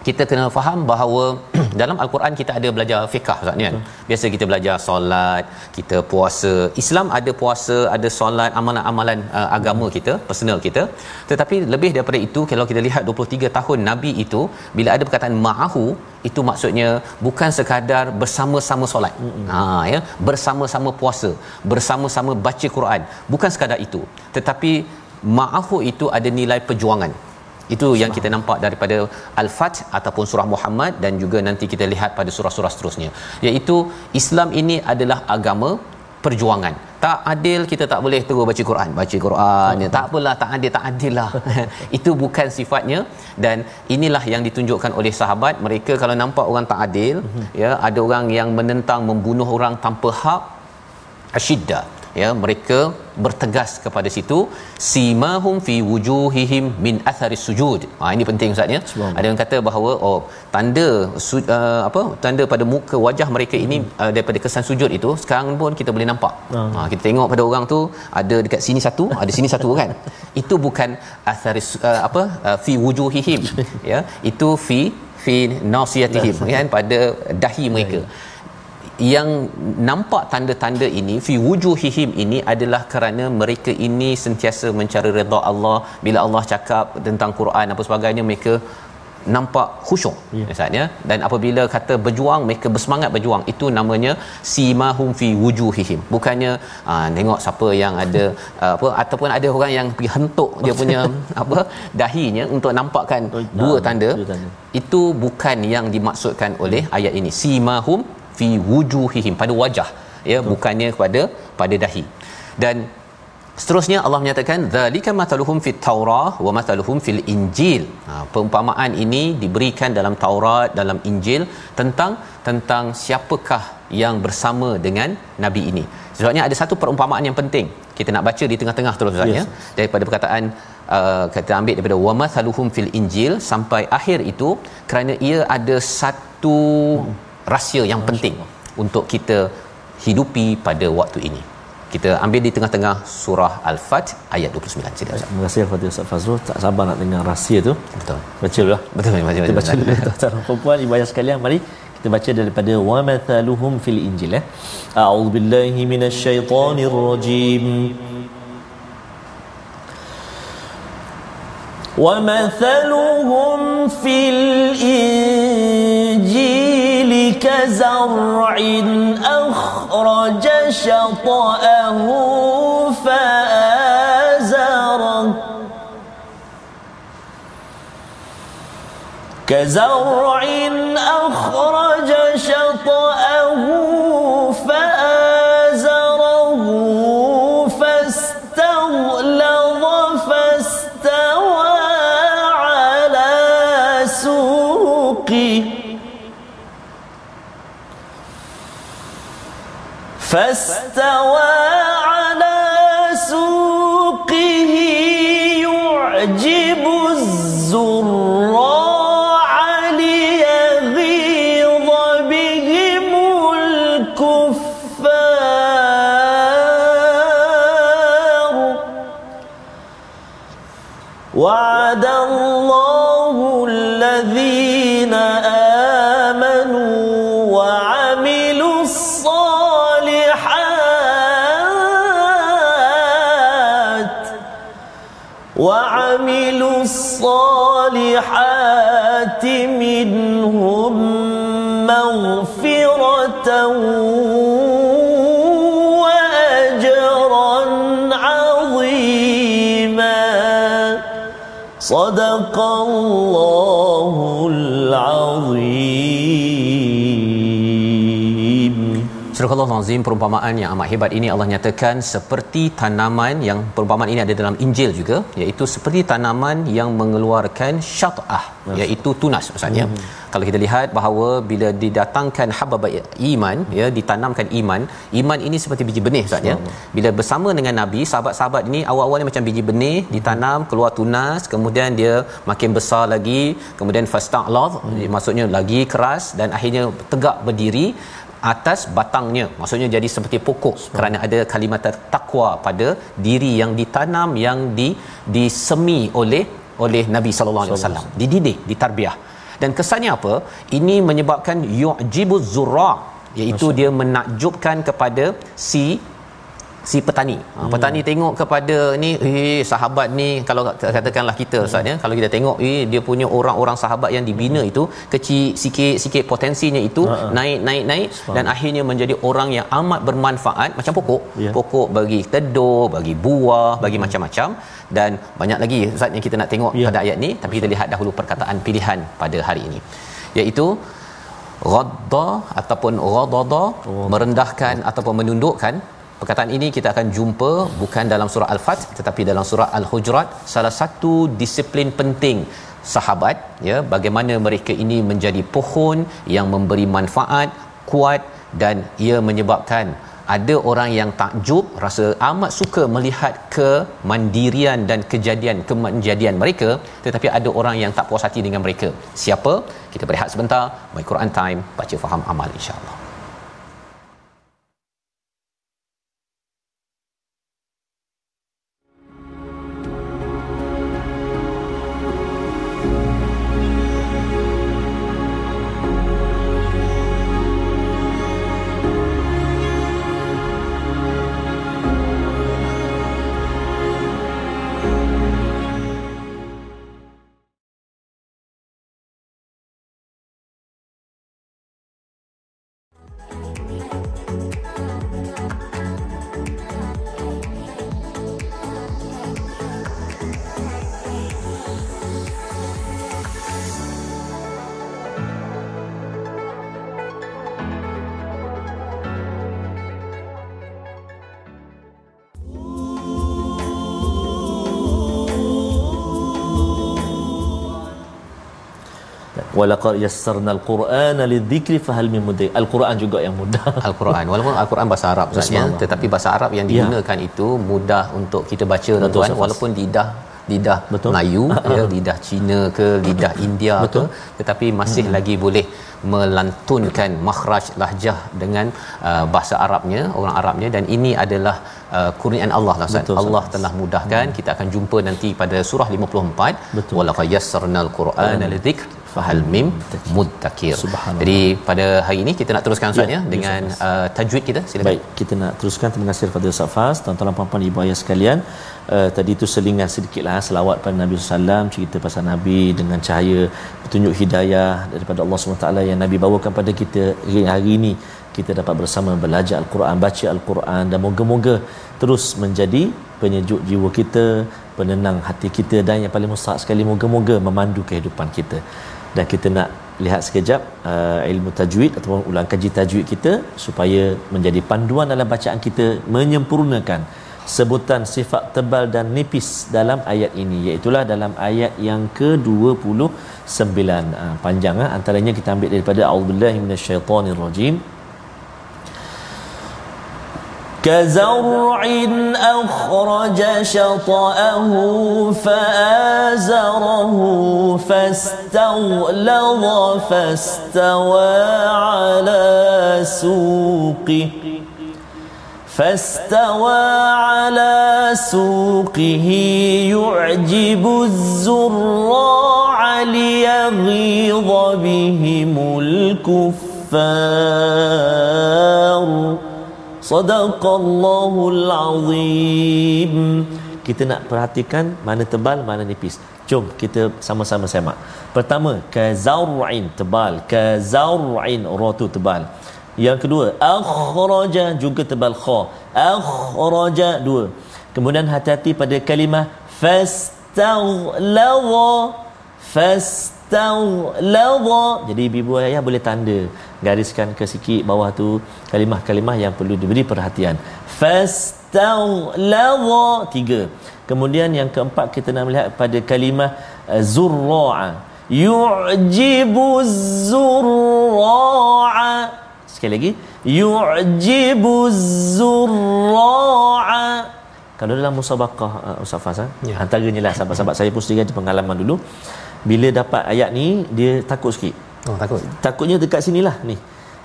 [0.07, 1.25] kita kena faham bahawa
[1.80, 3.76] dalam al-Quran kita ada belajar fiqh Ustaz ni kan.
[4.09, 5.45] Biasa kita belajar solat,
[5.76, 6.52] kita puasa.
[6.83, 10.84] Islam ada puasa, ada solat, amalan-amalan uh, agama kita, personal kita.
[11.30, 14.43] Tetapi lebih daripada itu kalau kita lihat 23 tahun nabi itu
[14.78, 15.84] bila ada perkataan ma'ahu
[16.28, 16.89] itu maksudnya
[17.26, 19.15] bukan sekadar bersama-sama solat.
[19.52, 19.60] Ha
[19.93, 21.32] ya, bersama-sama puasa,
[21.73, 23.02] bersama-sama baca Quran.
[23.34, 24.02] Bukan sekadar itu.
[24.36, 24.73] Tetapi
[25.41, 27.13] ma'ahu itu ada nilai perjuangan
[27.75, 28.97] itu yang kita nampak daripada
[29.43, 33.11] al-fath ataupun surah Muhammad dan juga nanti kita lihat pada surah-surah seterusnya.
[33.47, 33.76] Iaitu
[34.21, 35.71] Islam ini adalah agama
[36.25, 36.75] perjuangan.
[37.04, 38.89] Tak adil kita tak boleh terus baca Quran.
[38.99, 41.30] Baca Quran tak apalah tak adil tak adil lah
[41.99, 42.99] itu bukan sifatnya.
[43.45, 43.56] Dan
[43.95, 45.54] inilah yang ditunjukkan oleh sahabat.
[45.67, 47.47] Mereka kalau nampak orang tak adil mhm.
[47.63, 50.43] ya ada orang yang menentang membunuh orang tanpa hak
[51.39, 51.85] asyiddah
[52.21, 52.78] ya mereka
[53.25, 54.39] bertegas kepada situ
[54.93, 57.80] simahum fi wujuhihim min athari sujud.
[58.00, 58.80] Ha ini penting ustaz ya.
[59.19, 60.19] Ada yang kata bahawa oh
[60.54, 60.89] tanda
[61.26, 63.91] su, uh, apa tanda pada muka wajah mereka ini hmm.
[64.02, 66.35] uh, daripada kesan sujud itu sekarang pun kita boleh nampak.
[66.54, 66.73] Hmm.
[66.76, 67.80] ha kita tengok pada orang tu
[68.23, 69.93] ada dekat sini satu ada sini satu kan?
[70.43, 70.91] Itu bukan
[71.35, 73.43] athari uh, apa uh, fi wujuhihim
[73.93, 74.00] ya.
[74.33, 74.80] Itu fi
[75.26, 75.39] fi
[75.76, 76.67] nasiyatihim kan?
[76.76, 77.00] Pada
[77.45, 78.00] dahi mereka.
[78.02, 78.28] Ya
[79.15, 79.28] yang
[79.89, 85.78] nampak tanda-tanda ini fi wujuhihim ini adalah kerana mereka ini sentiasa mencari redha Allah.
[86.06, 88.54] Bila Allah cakap tentang Quran apa sebagainya mereka
[89.34, 90.17] nampak khusyuk
[90.50, 91.06] misalnya ya.
[91.08, 93.43] dan apabila kata berjuang mereka bersemangat berjuang.
[93.52, 94.13] Itu namanya
[94.52, 96.00] simahum fi wujuhihim.
[96.15, 96.52] Bukannya
[96.91, 98.25] aa, ah, tengok siapa yang ada
[98.63, 101.00] aa, apa ataupun ada orang yang pergi hentuk dia punya
[101.43, 101.58] apa
[102.02, 104.10] dahinya untuk nampakkan oh, dua tanda.
[104.80, 107.32] Itu bukan yang dimaksudkan oleh ayat ini.
[107.43, 108.02] Simahum
[108.41, 109.89] fi wujuhihim pada wajah
[110.33, 110.50] ya Betul.
[110.53, 111.21] bukannya kepada
[111.61, 112.05] pada dahi.
[112.63, 112.76] Dan
[113.63, 117.85] seterusnya Allah menyatakan zalika mataluhum fit taurah wa mataluhum fil injil.
[118.09, 121.45] Ha, perumpamaan ini diberikan dalam Taurat dalam Injil
[121.81, 122.13] tentang
[122.49, 123.63] tentang siapakah
[124.03, 125.11] yang bersama dengan
[125.45, 125.85] nabi ini.
[126.19, 127.69] Sebabnya ada satu perumpamaan yang penting.
[127.99, 129.45] Kita nak baca di tengah-tengah terus Ustaz ya.
[129.79, 130.43] Daripada perkataan
[130.97, 134.50] uh, kita ambil daripada wa mathaluhum fil injil sampai akhir itu
[134.91, 136.59] kerana ia ada satu
[137.09, 138.35] hmm rahsia yang penting
[138.83, 139.38] untuk kita
[140.05, 141.42] hidupi pada waktu ini.
[141.94, 145.00] Kita ambil di tengah-tengah surah Al-Fat ayat 29.
[145.00, 145.14] Sila.
[145.22, 146.40] Terima kasih kepada Ustaz Fazrul.
[146.50, 147.74] Tak sabar nak dengar rahsia tu.
[148.00, 148.20] Betul.
[148.44, 148.81] Baca dulu lah.
[148.98, 149.11] Betul.
[149.29, 149.94] Baca, kita baca dulu.
[150.05, 151.57] Tuan-tuan perempuan, ibu ayah sekalian, mari
[151.96, 154.44] kita baca daripada wa mathaluhum fil injil eh.
[155.03, 157.66] A'udzubillahi minasyaitonirrajim.
[161.98, 165.78] ومثلهم في الإنجيل
[167.60, 168.56] كزرع
[169.25, 171.99] أخرج شطأه
[173.04, 174.54] فآزره
[179.46, 180.42] كزرع
[180.96, 183.90] أخرج شطأه
[200.29, 201.69] فاستوى
[238.11, 238.75] الصالحات
[239.85, 240.95] منهم
[241.87, 243.49] مغفرة
[246.03, 247.59] وأجرا
[248.26, 249.11] عظيما.
[251.79, 253.40] صدق الله
[259.41, 259.57] Surah
[260.07, 264.91] perumpamaan yang amat hebat ini Allah nyatakan seperti tanaman yang perumpamaan ini ada dalam Injil
[264.99, 268.45] juga iaitu seperti tanaman yang mengeluarkan syat'ah
[268.83, 270.03] iaitu tunas maksudnya hmm.
[270.33, 272.85] kalau kita lihat bahawa bila didatangkan habab
[273.31, 274.85] iman ya ditanamkan iman
[275.21, 276.57] iman ini seperti biji benih maksudnya
[276.97, 282.15] bila bersama dengan nabi sahabat-sahabat ini awal-awalnya macam biji benih ditanam keluar tunas kemudian dia
[282.50, 283.43] makin besar lagi
[283.81, 285.09] kemudian fasta'lad hmm.
[285.17, 287.87] maksudnya lagi keras dan akhirnya tegak berdiri
[288.53, 290.95] atas batangnya maksudnya jadi seperti pokok Sebab.
[290.97, 292.89] kerana ada kalimat takwa pada
[293.26, 294.89] diri yang ditanam yang di
[295.37, 296.45] disemi oleh
[296.85, 299.17] oleh Nabi sallallahu alaihi wasallam dididik ditarbiah
[299.63, 300.35] dan kesannya apa
[300.79, 302.91] ini menyebabkan yu'jibuz zurra
[303.41, 303.76] iaitu Masya.
[303.79, 305.26] dia menakjubkan kepada
[305.69, 305.85] si
[306.90, 307.36] si petani.
[307.56, 310.62] Ha, petani tengok kepada ni eh sahabat ni kalau
[310.97, 314.84] katakanlah kita ustaz ya kalau kita tengok eh dia punya orang-orang sahabat yang dibina itu
[315.14, 317.30] kecil sikit-sikit potensinya itu uh-huh.
[317.38, 318.34] naik naik naik Sebab.
[318.36, 321.52] dan akhirnya menjadi orang yang amat bermanfaat macam pokok yeah.
[321.58, 324.04] pokok bagi teduh bagi buah bagi hmm.
[324.06, 324.49] macam-macam
[324.99, 325.10] dan
[325.43, 326.88] banyak lagi ustaz yang kita nak tengok yeah.
[326.88, 329.80] pada ayat ni tapi kita lihat dahulu perkataan pilihan pada hari ini
[330.40, 330.66] iaitu
[331.73, 332.28] ghadda
[332.60, 334.06] ataupun ghadada oh.
[334.12, 334.88] merendahkan oh.
[334.90, 335.75] ataupun menundukkan
[336.21, 337.50] Perkataan ini kita akan jumpa
[337.83, 340.28] bukan dalam surah Al-Fat tetapi dalam surah Al-Hujurat.
[340.54, 342.39] Salah satu disiplin penting
[342.95, 343.37] sahabat
[343.69, 345.99] ya bagaimana mereka ini menjadi pohon
[346.35, 347.49] yang memberi manfaat
[347.91, 348.21] kuat
[348.63, 349.87] dan ia menyebabkan
[350.37, 356.71] ada orang yang takjub rasa amat suka melihat kemandirian dan kejadian kemandirian mereka
[357.06, 358.91] tetapi ada orang yang tak puas hati dengan mereka.
[359.25, 359.54] Siapa?
[359.95, 360.65] Kita berehat sebentar.
[360.97, 361.63] My Quran time.
[361.80, 363.09] Baca faham amal insyaallah
[419.60, 422.56] walaqad yassarna al-Qur'ana lidzikri fahal min mudzakir.
[422.60, 423.66] Al-Quran juga yang mudah.
[423.88, 426.73] Al-Quran walaupun Al-Quran bahasa Arab sebenarnya tetapi bahasa Arab yang ya.
[426.73, 427.28] digunakan ya.
[427.28, 430.08] itu mudah untuk kita baca tuan walaupun lidah
[430.52, 431.10] lidah Betul.
[431.12, 431.44] Melayu
[431.76, 434.06] ya lidah Cina ke lidah India Betul.
[434.08, 435.14] ke tetapi masih hmm.
[435.16, 435.64] lagi boleh
[436.12, 438.66] melantunkan makhraj lahjah dengan
[439.08, 441.56] uh, bahasa Arabnya orang Arabnya dan ini adalah
[441.99, 443.10] uh, kurniaan Allah lah Ustaz.
[443.23, 444.36] Allah telah mudahkan hmm.
[444.38, 449.66] kita akan jumpa nanti pada surah 54 walaqad yassarnal qur'ana lidzikr fahal mim
[450.16, 450.75] muddakir.
[451.20, 454.60] Jadi pada hari ini kita nak teruskan Ustaz ya, ya dengan uh, tajwid kita.
[454.70, 454.88] Silakan.
[454.88, 455.88] Baik, kita nak teruskan.
[455.94, 458.38] Terima kasih kepada Ustaz Faz, tuan-tuan puan-puan ibu ayah sekalian.
[458.94, 463.40] Uh, tadi itu selingan sedikitlah selawat pada Nabi sallam cerita pasal Nabi dengan cahaya
[463.82, 467.04] petunjuk hidayah daripada Allah SWT yang Nabi bawakan pada kita
[467.54, 467.92] hari ini.
[468.36, 471.54] Kita dapat bersama belajar al-Quran, baca al-Quan dan moga-moga
[472.00, 472.82] terus menjadi
[473.23, 474.26] penyejuk jiwa kita,
[474.80, 478.58] penenang hati kita dan yang paling mustahak sekali moga-moga memandu kehidupan kita
[479.16, 479.68] dan kita nak
[480.04, 483.32] lihat sekejap uh, ilmu tajwid ataupun ulang kaji tajwid kita
[483.64, 484.02] supaya
[484.34, 487.02] menjadi panduan dalam bacaan kita menyempurnakan
[487.56, 490.58] sebutan sifat tebal dan nipis dalam ayat ini.
[490.68, 493.76] Iaitu dalam ayat yang ke-29
[494.23, 497.76] uh, panjang uh, antaranya kita ambil daripada auzubillahi minasyaitonirrajim
[500.82, 501.84] كزرع
[502.36, 504.71] أخرج شطأه
[505.45, 507.16] فآزره
[507.88, 509.64] فاستغلظ
[510.10, 514.28] فاستوى على سوقه
[515.66, 519.26] فاستوى على سوقه
[519.90, 524.50] يعجب الزراع ليغيظ
[524.82, 526.71] بهم الكفار
[530.00, 533.45] Sadaqallahul azim.
[533.84, 536.17] Kita nak perhatikan mana tebal, mana nipis.
[536.49, 537.97] Jom kita sama-sama semak.
[538.34, 542.43] Pertama, kazaurin tebal, kazaurin ra tu tebal.
[542.99, 545.60] Yang kedua, akhraja juga tebal kha.
[545.95, 547.54] Akhraja dua.
[547.95, 549.47] Kemudian hati-hati pada kalimah
[549.80, 551.71] fastaghlaw
[552.75, 554.67] fastaghlaw.
[555.10, 556.41] Jadi ibu ayah boleh tanda
[556.86, 558.28] gariskan ke sikit bawah tu
[558.73, 560.54] kalimah-kalimah yang perlu diberi perhatian.
[561.00, 563.60] Fastaghlawa tiga.
[564.10, 566.50] Kemudian yang keempat kita nak melihat pada kalimah
[566.90, 567.90] uh, zurra'a.
[568.43, 569.69] Yu'jibu
[570.30, 572.12] zurra'a.
[572.66, 573.10] Sekali lagi.
[573.60, 574.75] Yu'jibu
[575.38, 577.06] zurra'a.
[577.80, 579.38] Kalau dalam musabaqah uh, Ustaz Fas
[579.69, 579.75] ya.
[579.82, 581.95] antaranya lah sahabat-sahabat saya pun sendiri ada pengalaman dulu.
[582.71, 583.66] Bila dapat ayat ni
[583.99, 584.75] dia takut sikit
[585.08, 585.41] oh takut.
[585.65, 586.76] Takutnya dekat sinilah ni.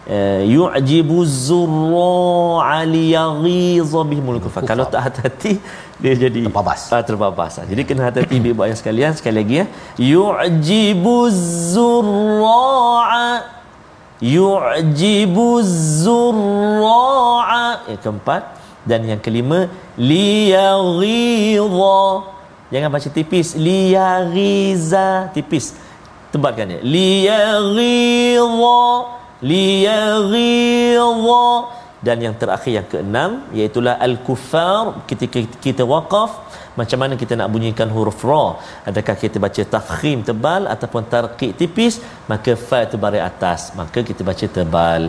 [0.05, 5.57] Uh, yu'jibu zurra'a liyaghiza bihimul kufar kalau tak hati-hati
[5.97, 9.17] dia jadi terbabas ah, terbabas jadi kena hati-hati ibu ayah sekalian.
[9.17, 9.65] Sekali lagi ya.
[9.97, 11.25] Yu'jibu
[11.73, 13.49] zurra'a
[14.21, 15.65] yu'jibu
[16.05, 17.89] zurra'a.
[17.89, 18.41] Yang keempat
[18.85, 19.65] dan yang kelima
[19.97, 21.97] liyaghidha
[22.69, 23.57] jangan baca tipis.
[23.57, 25.33] Liyaghiza.
[25.33, 25.84] Tipis
[26.35, 26.79] tebalkan dia.
[26.95, 28.83] Liyaghidha
[29.51, 31.45] liyaghidha
[32.05, 36.31] dan yang terakhir yang keenam iaitu al-kuffar ketika kita waqaf.
[36.79, 38.45] Macam mana kita nak bunyikan huruf ra?
[38.89, 41.93] Adakah kita baca tafkhim tebal ataupun tarqiq tipis?
[42.31, 43.61] Maka fa itu baris atas.
[43.79, 45.03] Maka kita baca tebal.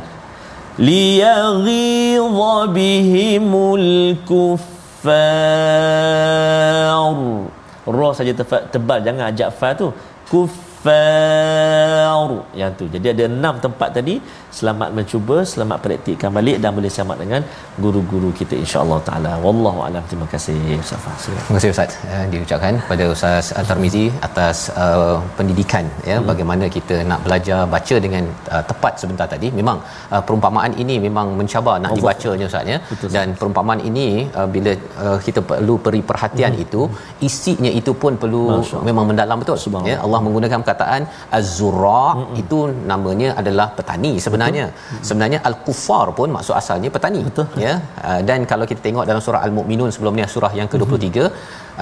[0.88, 3.90] Liyaghidha bihimul
[4.30, 5.16] kuffar.
[7.98, 8.32] Ra saja
[8.74, 8.98] tebal.
[9.06, 9.88] Jangan ajak fa tu.
[10.30, 10.65] Kuffar
[12.60, 12.84] yang tu.
[12.94, 14.14] Jadi ada enam tempat tadi.
[14.58, 17.40] Selamat mencuba selamat praktikkan balik dan boleh selamat dengan
[17.82, 19.32] guru-guru kita insya-Allah taala.
[19.44, 20.02] Wallahu alam.
[20.10, 21.90] Terima kasih Ustaz terima kasih Ustaz.
[22.10, 26.16] Ya, diucapkan pada Ustaz Tarmizi atas uh, pendidikan ya.
[26.16, 26.28] Hmm.
[26.30, 29.50] bagaimana kita nak belajar baca dengan uh, tepat sebentar tadi.
[29.60, 29.78] Memang
[30.14, 32.78] uh, perumpamaan ini memang mencabar nak dibacanya Ustaz ya.
[32.92, 34.06] Betul, dan perumpamaan ini
[34.38, 34.72] uh, bila
[35.04, 36.64] uh, kita perlu beri perhatian hmm.
[36.64, 36.82] itu
[37.28, 38.44] isinya itu pun perlu
[38.88, 39.58] memang mendalam betul?
[39.92, 41.02] Ya Allah menggunakan perkataan
[41.38, 42.40] az-zurra hmm.
[42.42, 42.58] itu
[42.92, 45.04] namanya adalah petani sebenarnya sebenarnya hmm.
[45.08, 47.46] sebenarnya al-kuffar pun maksud asalnya petani Betul.
[47.64, 47.72] ya
[48.08, 51.32] uh, dan kalau kita tengok dalam surah al-mukminun sebelum ni surah yang ke-23 hmm.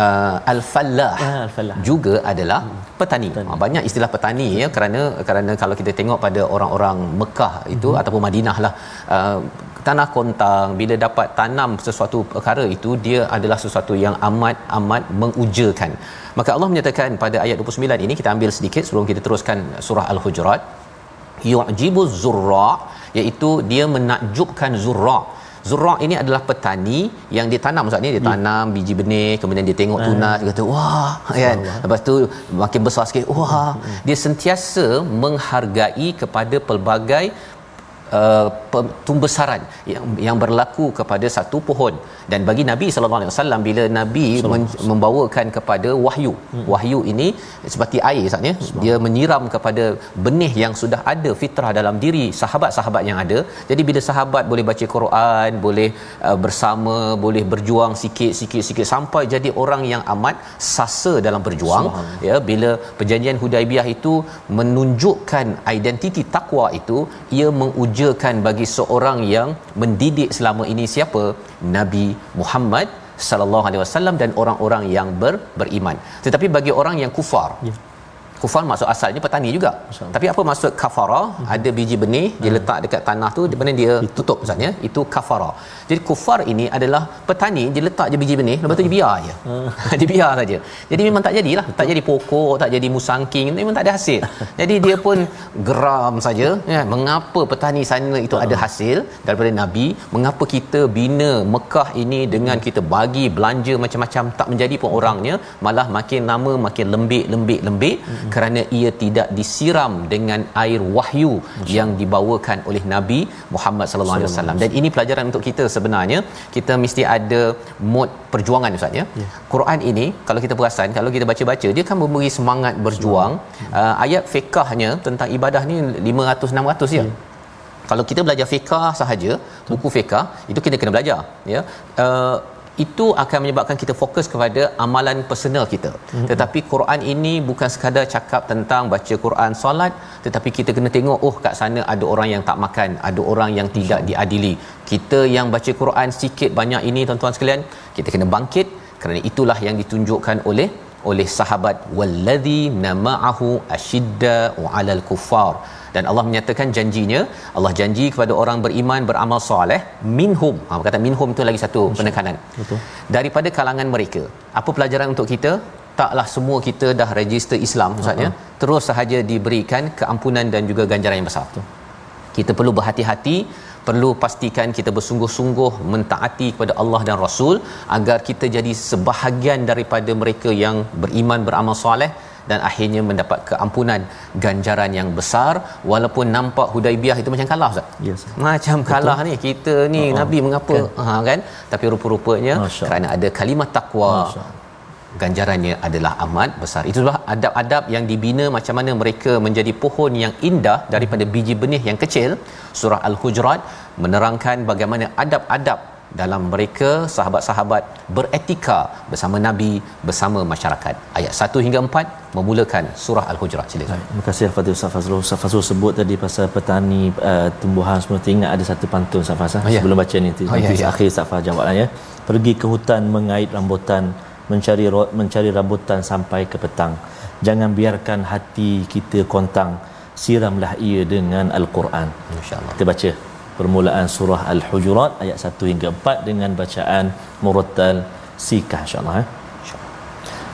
[0.04, 2.60] uh, al-fallah ah, al-fallah juga adalah
[3.00, 3.60] petani, petani.
[3.64, 8.00] Banyak istilah petani ya kerana kerana kalau kita tengok pada orang-orang Mekah itu hmm.
[8.00, 8.72] ataupun Madinah lah
[9.16, 9.38] uh,
[9.88, 15.92] tanah kontang bila dapat tanam sesuatu perkara itu dia adalah sesuatu yang amat amat mengujakan.
[16.38, 20.60] Maka Allah menyatakan pada ayat 29 ini kita ambil sedikit sebelum kita teruskan surah al-hujurat.
[21.52, 22.68] Yu'jibu zurra
[23.20, 25.18] iaitu dia menakjubkan zurra.
[25.68, 26.98] Zurra ini adalah petani
[27.36, 27.82] yang dia tanam.
[27.86, 28.26] Maksudnya dia ya.
[28.30, 31.58] tanam biji benih kemudian dia tengok tunas dia kata wah kan?
[31.84, 32.14] Lepas tu
[32.62, 33.48] makin besar sikit wah.
[33.48, 34.00] Hmm, hmm.
[34.06, 34.86] dia sentiasa
[35.24, 37.24] menghargai kepada pelbagai
[38.18, 38.46] uh,
[39.08, 41.94] pembesaran yang yang berlaku kepada satu pohon.
[42.32, 46.66] Dan bagi Nabi sallallahu alaihi wasallam bila Nabi men- membawakan kepada wahyu hmm.
[46.72, 47.28] wahyu ini
[47.74, 49.84] seperti air saatnya dia menyiram kepada
[50.26, 53.38] benih yang sudah ada fitrah dalam diri sahabat-sahabat yang ada.
[53.70, 55.88] Jadi bila sahabat boleh baca Quran boleh
[56.28, 56.96] uh, bersama
[57.26, 60.36] boleh berjuang sikit-sikit sikit sampai jadi orang yang amat
[60.74, 61.86] sasa dalam berjuang
[62.28, 64.14] ya bila perjanjian Hudaibiyah itu
[64.58, 65.46] menunjukkan
[65.76, 66.98] identiti takwa itu
[67.38, 67.48] ia
[68.04, 69.48] mengujakan bagi seorang yang
[69.80, 71.22] mendidik selama ini siapa
[71.76, 72.06] Nabi
[72.40, 72.86] Muhammad
[73.26, 75.96] sallallahu alaihi wasallam dan orang-orang yang ber, beriman.
[76.24, 77.72] Tetapi bagi orang yang kufar, ya
[78.42, 79.70] kufar maksud asalnya petani juga.
[79.90, 80.12] Masalah.
[80.14, 81.20] tapi apa maksud kafara?
[81.24, 81.46] Hmm.
[81.54, 82.56] ada biji benih dia hmm.
[82.56, 85.50] letak dekat tanah tu di mana dia tutup misalnya itu kafara.
[85.88, 89.34] Jadi kufar ini adalah petani dia letak je biji benih lepas tu dia biar aja
[89.46, 89.68] hmm.
[90.00, 90.58] dia biar saja.
[90.90, 91.66] Jadi memang tak jadilah.
[91.78, 94.20] Tak jadi pokok tak jadi musangking memang tak ada hasil.
[94.60, 95.18] Jadi dia pun
[95.68, 96.80] geram saja ya.
[96.92, 98.44] Mengapa petani sana itu hmm.
[98.44, 98.96] ada hasil?
[99.26, 104.90] Daripada nabi mengapa kita bina Mekah ini dengan kita bagi belanja macam-macam tak menjadi pun
[104.98, 105.34] orangnya
[105.66, 107.98] malah makin lama makin lembik lembik lembik.
[108.08, 111.32] Hmm kerana ia tidak disiram dengan air wahyu
[111.76, 113.20] yang dibawakan oleh Nabi
[113.54, 114.58] Muhammad sallallahu alaihi wasallam.
[114.62, 116.20] Dan ini pelajaran untuk kita sebenarnya.
[116.56, 117.42] Kita mesti ada
[117.94, 119.04] mod perjuangan ustaz ya.
[119.20, 119.28] Yeah.
[119.54, 123.34] Quran ini kalau kita perasan kalau kita baca-baca dia kan memberi semangat berjuang.
[123.80, 125.78] Uh, ayat fiqahnya tentang ibadah ni
[126.10, 127.04] 500 600 ya.
[127.04, 127.32] Yeah
[127.90, 129.32] kalau kita belajar fiqh sahaja
[129.70, 130.14] buku fiqh
[130.52, 131.20] itu kita kena belajar
[131.52, 131.60] ya.
[132.04, 132.36] Uh,
[132.82, 135.90] itu akan menyebabkan kita fokus kepada amalan personal kita.
[135.94, 136.26] Mm-hmm.
[136.30, 139.92] Tetapi Quran ini bukan sekadar cakap tentang baca Quran solat,
[140.24, 143.68] tetapi kita kena tengok oh kat sana ada orang yang tak makan, ada orang yang
[143.76, 144.54] tidak diadili.
[144.90, 147.62] Kita yang baca Quran sikit banyak ini tuan-tuan sekalian,
[147.98, 148.66] kita kena bangkit
[149.04, 150.68] kerana itulah yang ditunjukkan oleh
[151.10, 154.36] oleh sahabat wallazi nama'ahu ashidda
[154.74, 155.54] 'alal kuffar
[155.94, 157.20] dan Allah menyatakan janjinya
[157.56, 159.80] Allah janji kepada orang beriman beramal soleh
[160.18, 160.56] minhum.
[160.70, 162.36] Ha kata minhum itu lagi satu penekanan.
[162.60, 162.78] Betul.
[163.16, 164.24] Daripada kalangan mereka
[164.60, 165.52] apa pelajaran untuk kita?
[166.00, 168.30] Taklah semua kita dah register Islam ustaz ya?
[168.62, 171.46] Terus sahaja diberikan keampunan dan juga ganjaran yang besar.
[171.50, 171.64] Betul.
[172.36, 173.36] kita perlu berhati-hati
[173.88, 177.56] perlu pastikan kita bersungguh-sungguh mentaati kepada Allah dan Rasul
[177.96, 182.10] agar kita jadi sebahagian daripada mereka yang beriman beramal soleh
[182.50, 184.00] dan akhirnya mendapat keampunan
[184.44, 185.52] ganjaran yang besar
[185.92, 187.86] walaupun nampak Hudaibiyah itu macam kalah Ustaz.
[188.08, 188.24] Yes.
[188.48, 188.90] Macam Betul.
[188.90, 191.06] kalah ni kita ni oh, nabi mengapa kan?
[191.06, 191.38] ha kan
[191.72, 192.86] tapi rupa-rupanya Masya.
[192.88, 194.44] kerana ada kalimat takwa Masya.
[195.22, 196.82] ganjarannya adalah amat besar.
[196.90, 201.82] Itu sebab adab-adab yang dibina macam mana mereka menjadi pohon yang indah daripada biji benih
[201.88, 202.30] yang kecil.
[202.80, 203.60] Surah Al-Hujurat
[204.04, 207.82] menerangkan bagaimana adab-adab dalam mereka sahabat-sahabat
[208.16, 208.78] beretika
[209.10, 209.70] bersama nabi
[210.08, 210.94] bersama masyarakat.
[211.18, 213.66] Ayat 1 hingga 4 memulakan surah al-hujurat.
[213.72, 214.02] Silakan.
[214.10, 218.20] Terima kasih al-fatih ustaz Fazrul ustaz Fazrul sebut tadi pasal petani uh, tumbuhan semua.
[218.34, 219.80] Ingat ada satu pantun ustaz Fazrul oh, ya.
[219.82, 220.30] sebelum baca ni.
[220.52, 220.86] Oh, ya, ya.
[220.92, 221.86] akhir ustaz Fazrul jawab ya.
[222.28, 224.14] Pergi ke hutan mengait rambutan
[224.52, 224.86] mencari
[225.18, 226.94] mencari rambutan sampai ke petang.
[227.46, 229.72] Jangan biarkan hati kita kontang.
[230.22, 232.08] Siramlah ia dengan al-Quran.
[232.38, 237.04] Insyaallah kita baca permulaan surah Al-Hujurat ayat 1 hingga 4 dengan bacaan
[237.44, 237.96] murattal
[238.46, 239.28] sikah insya-Allah eh.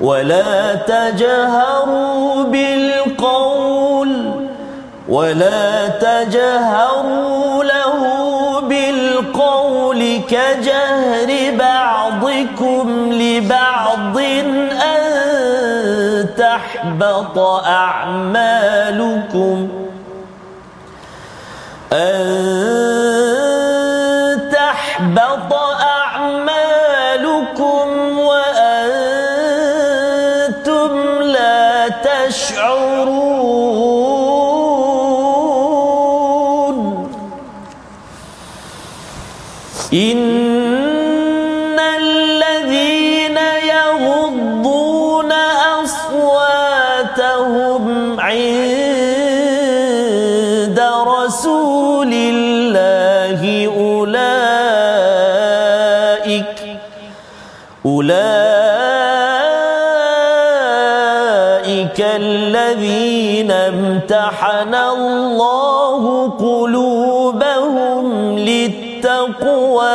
[0.01, 3.51] ولا تجهروا بالقول
[5.12, 8.01] ولا تجهروا له
[8.62, 15.01] بالقول كجهر بعضكم لبعض أن
[16.38, 17.38] تحبط
[17.68, 19.68] أعمالكم
[21.93, 22.80] أن
[63.42, 68.06] الذين امتحن الله قلوبهم
[68.39, 69.92] للتقوى.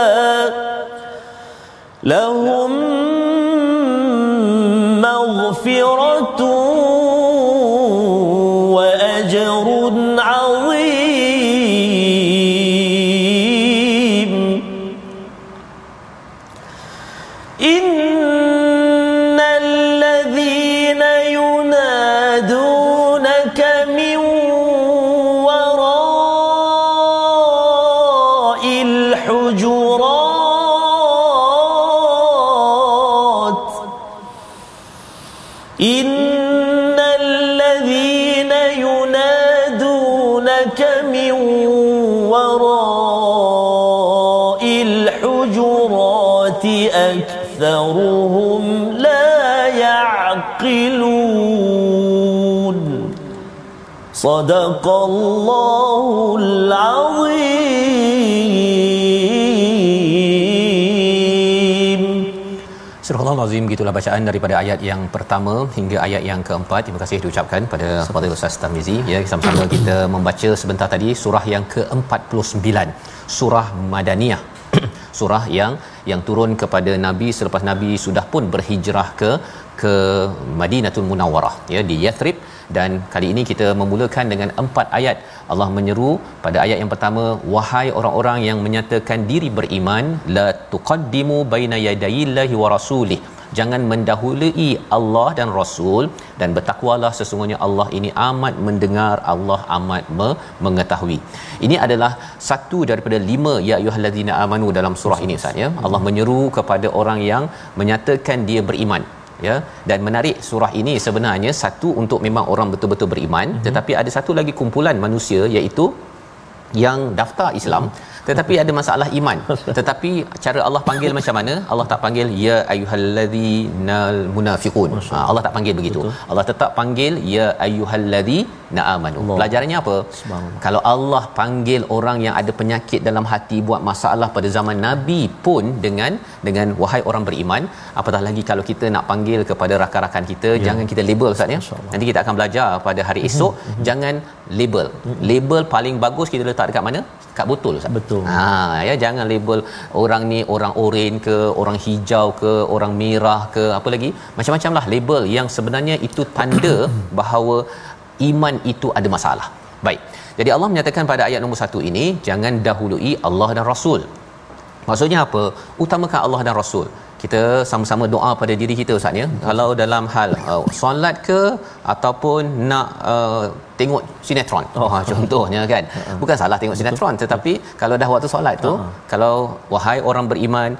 [2.02, 2.65] لهم
[47.09, 48.63] أكثرهم
[48.97, 51.51] لا يعقلون
[54.13, 57.81] صدق الله العظيم
[63.11, 66.81] Surah Al-Azim gitulah bacaan daripada ayat yang pertama hingga ayat yang keempat.
[66.85, 68.95] Terima kasih diucapkan pada Fadil Ustaz Tarmizi.
[69.13, 72.67] Ya, sama-sama kita membaca sebentar tadi surah yang ke-49.
[73.37, 74.41] Surah Madaniyah.
[75.18, 75.72] surah yang
[76.10, 79.30] yang turun kepada nabi selepas nabi sudah pun berhijrah ke
[79.80, 79.94] ke
[80.60, 82.36] Madinatul Munawwarah ya di Yathrib.
[82.76, 85.16] Dan kali ini kita memulakan dengan empat ayat.
[85.52, 86.10] Allah menyeru
[86.44, 90.06] pada ayat yang pertama wahai orang-orang yang menyatakan diri beriman
[90.36, 93.20] la tuqaddimu baina yadayillahi wa rasulih
[93.58, 94.66] jangan mendahului
[94.98, 96.04] Allah dan Rasul
[96.40, 101.18] dan bertakwalah sesungguhnya Allah ini amat mendengar Allah amat me- mengetahui.
[101.66, 102.12] Ini adalah
[102.48, 105.70] satu daripada lima ya ayyuhallazina amanu dalam surah ini Ustaz ya.
[105.84, 107.46] Allah menyeru kepada orang yang
[107.82, 109.04] menyatakan dia beriman
[109.46, 109.54] ya
[109.90, 113.64] dan menarik surah ini sebenarnya satu untuk memang orang betul-betul beriman mm-hmm.
[113.66, 115.86] tetapi ada satu lagi kumpulan manusia iaitu
[116.84, 119.38] yang daftar Islam mm-hmm tetapi ada masalah iman.
[119.78, 120.10] Tetapi
[120.44, 121.54] cara Allah panggil macam mana?
[121.72, 123.98] Allah tak panggil ya ayyuhallazina
[124.36, 124.90] munafiqun.
[125.10, 126.00] Ha, Allah tak panggil begitu.
[126.02, 126.30] Betul.
[126.30, 127.46] Allah tetap panggil ya
[128.66, 129.96] ayyuhallazina amanu pelajarannya apa?
[130.64, 135.64] Kalau Allah panggil orang yang ada penyakit dalam hati buat masalah pada zaman nabi pun
[135.84, 136.12] dengan
[136.46, 137.62] dengan wahai orang beriman
[138.00, 140.64] apatah lagi kalau kita nak panggil kepada rakan-rakan kita ya.
[140.66, 141.60] jangan kita label ustaz ya.
[141.92, 143.84] Nanti kita akan belajar pada hari mhm, esok mm-hmm.
[143.88, 144.14] jangan
[144.60, 144.86] label.
[144.90, 145.22] Mm-hmm.
[145.30, 147.02] label paling bagus kita letak dekat mana?
[147.38, 147.92] Kat botol ustaz.
[147.98, 148.22] Betul.
[148.32, 148.44] Ha
[148.88, 149.60] ya jangan label
[150.04, 154.10] orang ni orang oren ke orang hijau ke orang merah ke apa lagi.
[154.38, 156.76] Macam-macam lah label yang sebenarnya itu tanda
[157.20, 157.56] bahawa
[158.30, 159.48] iman itu ada masalah.
[159.86, 160.00] Baik.
[160.38, 164.00] Jadi Allah menyatakan pada ayat nombor satu ini jangan dahului Allah dan Rasul.
[164.88, 165.42] Maksudnya apa?
[165.84, 166.86] Utamakan Allah dan Rasul
[167.22, 169.26] kita sama-sama doa pada diri kita ustaz ya.
[169.46, 171.40] Kalau dalam hal uh, solat ke
[171.94, 173.44] ataupun nak uh,
[173.80, 174.66] tengok sinetron.
[174.80, 174.88] Oh.
[174.92, 175.84] Ha, contohnya kan.
[176.22, 177.52] Bukan salah tengok sinetron tetapi
[177.82, 178.92] kalau dah waktu solat tu uh-huh.
[179.12, 179.34] kalau
[179.74, 180.70] wahai orang beriman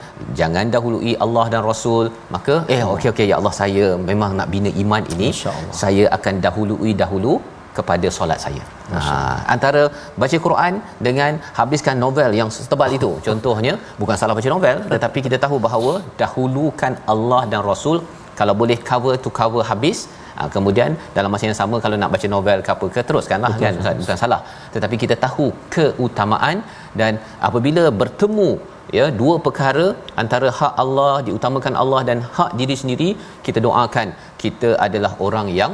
[0.41, 2.07] jangan dahului Allah dan Rasul
[2.37, 5.31] maka eh okey okey ya Allah saya memang nak bina iman ini.
[5.83, 7.35] Saya akan dahului dahulu
[7.79, 8.65] kepada solat saya.
[8.97, 9.15] Ha,
[9.55, 9.83] antara
[10.23, 10.75] baca Quran
[11.09, 13.11] dengan habiskan novel yang setebal itu.
[13.29, 13.73] Contohnya
[14.03, 17.99] bukan salah baca novel tetapi kita tahu bahawa dahulukan Allah dan Rasul
[18.39, 19.99] kalau boleh cover to cover habis
[20.37, 23.67] ha, kemudian dalam masa yang sama kalau nak baca novel ke apa ke teruskanlah Betul,
[23.67, 23.75] kan?
[23.81, 24.41] bukan, bukan salah.
[24.77, 25.47] Tetapi kita tahu
[25.77, 26.59] keutamaan
[27.01, 27.13] dan
[27.49, 28.51] apabila bertemu
[28.99, 29.87] ya dua perkara
[30.23, 33.09] antara hak Allah diutamakan Allah dan hak diri sendiri
[33.47, 34.09] kita doakan
[34.43, 35.73] kita adalah orang yang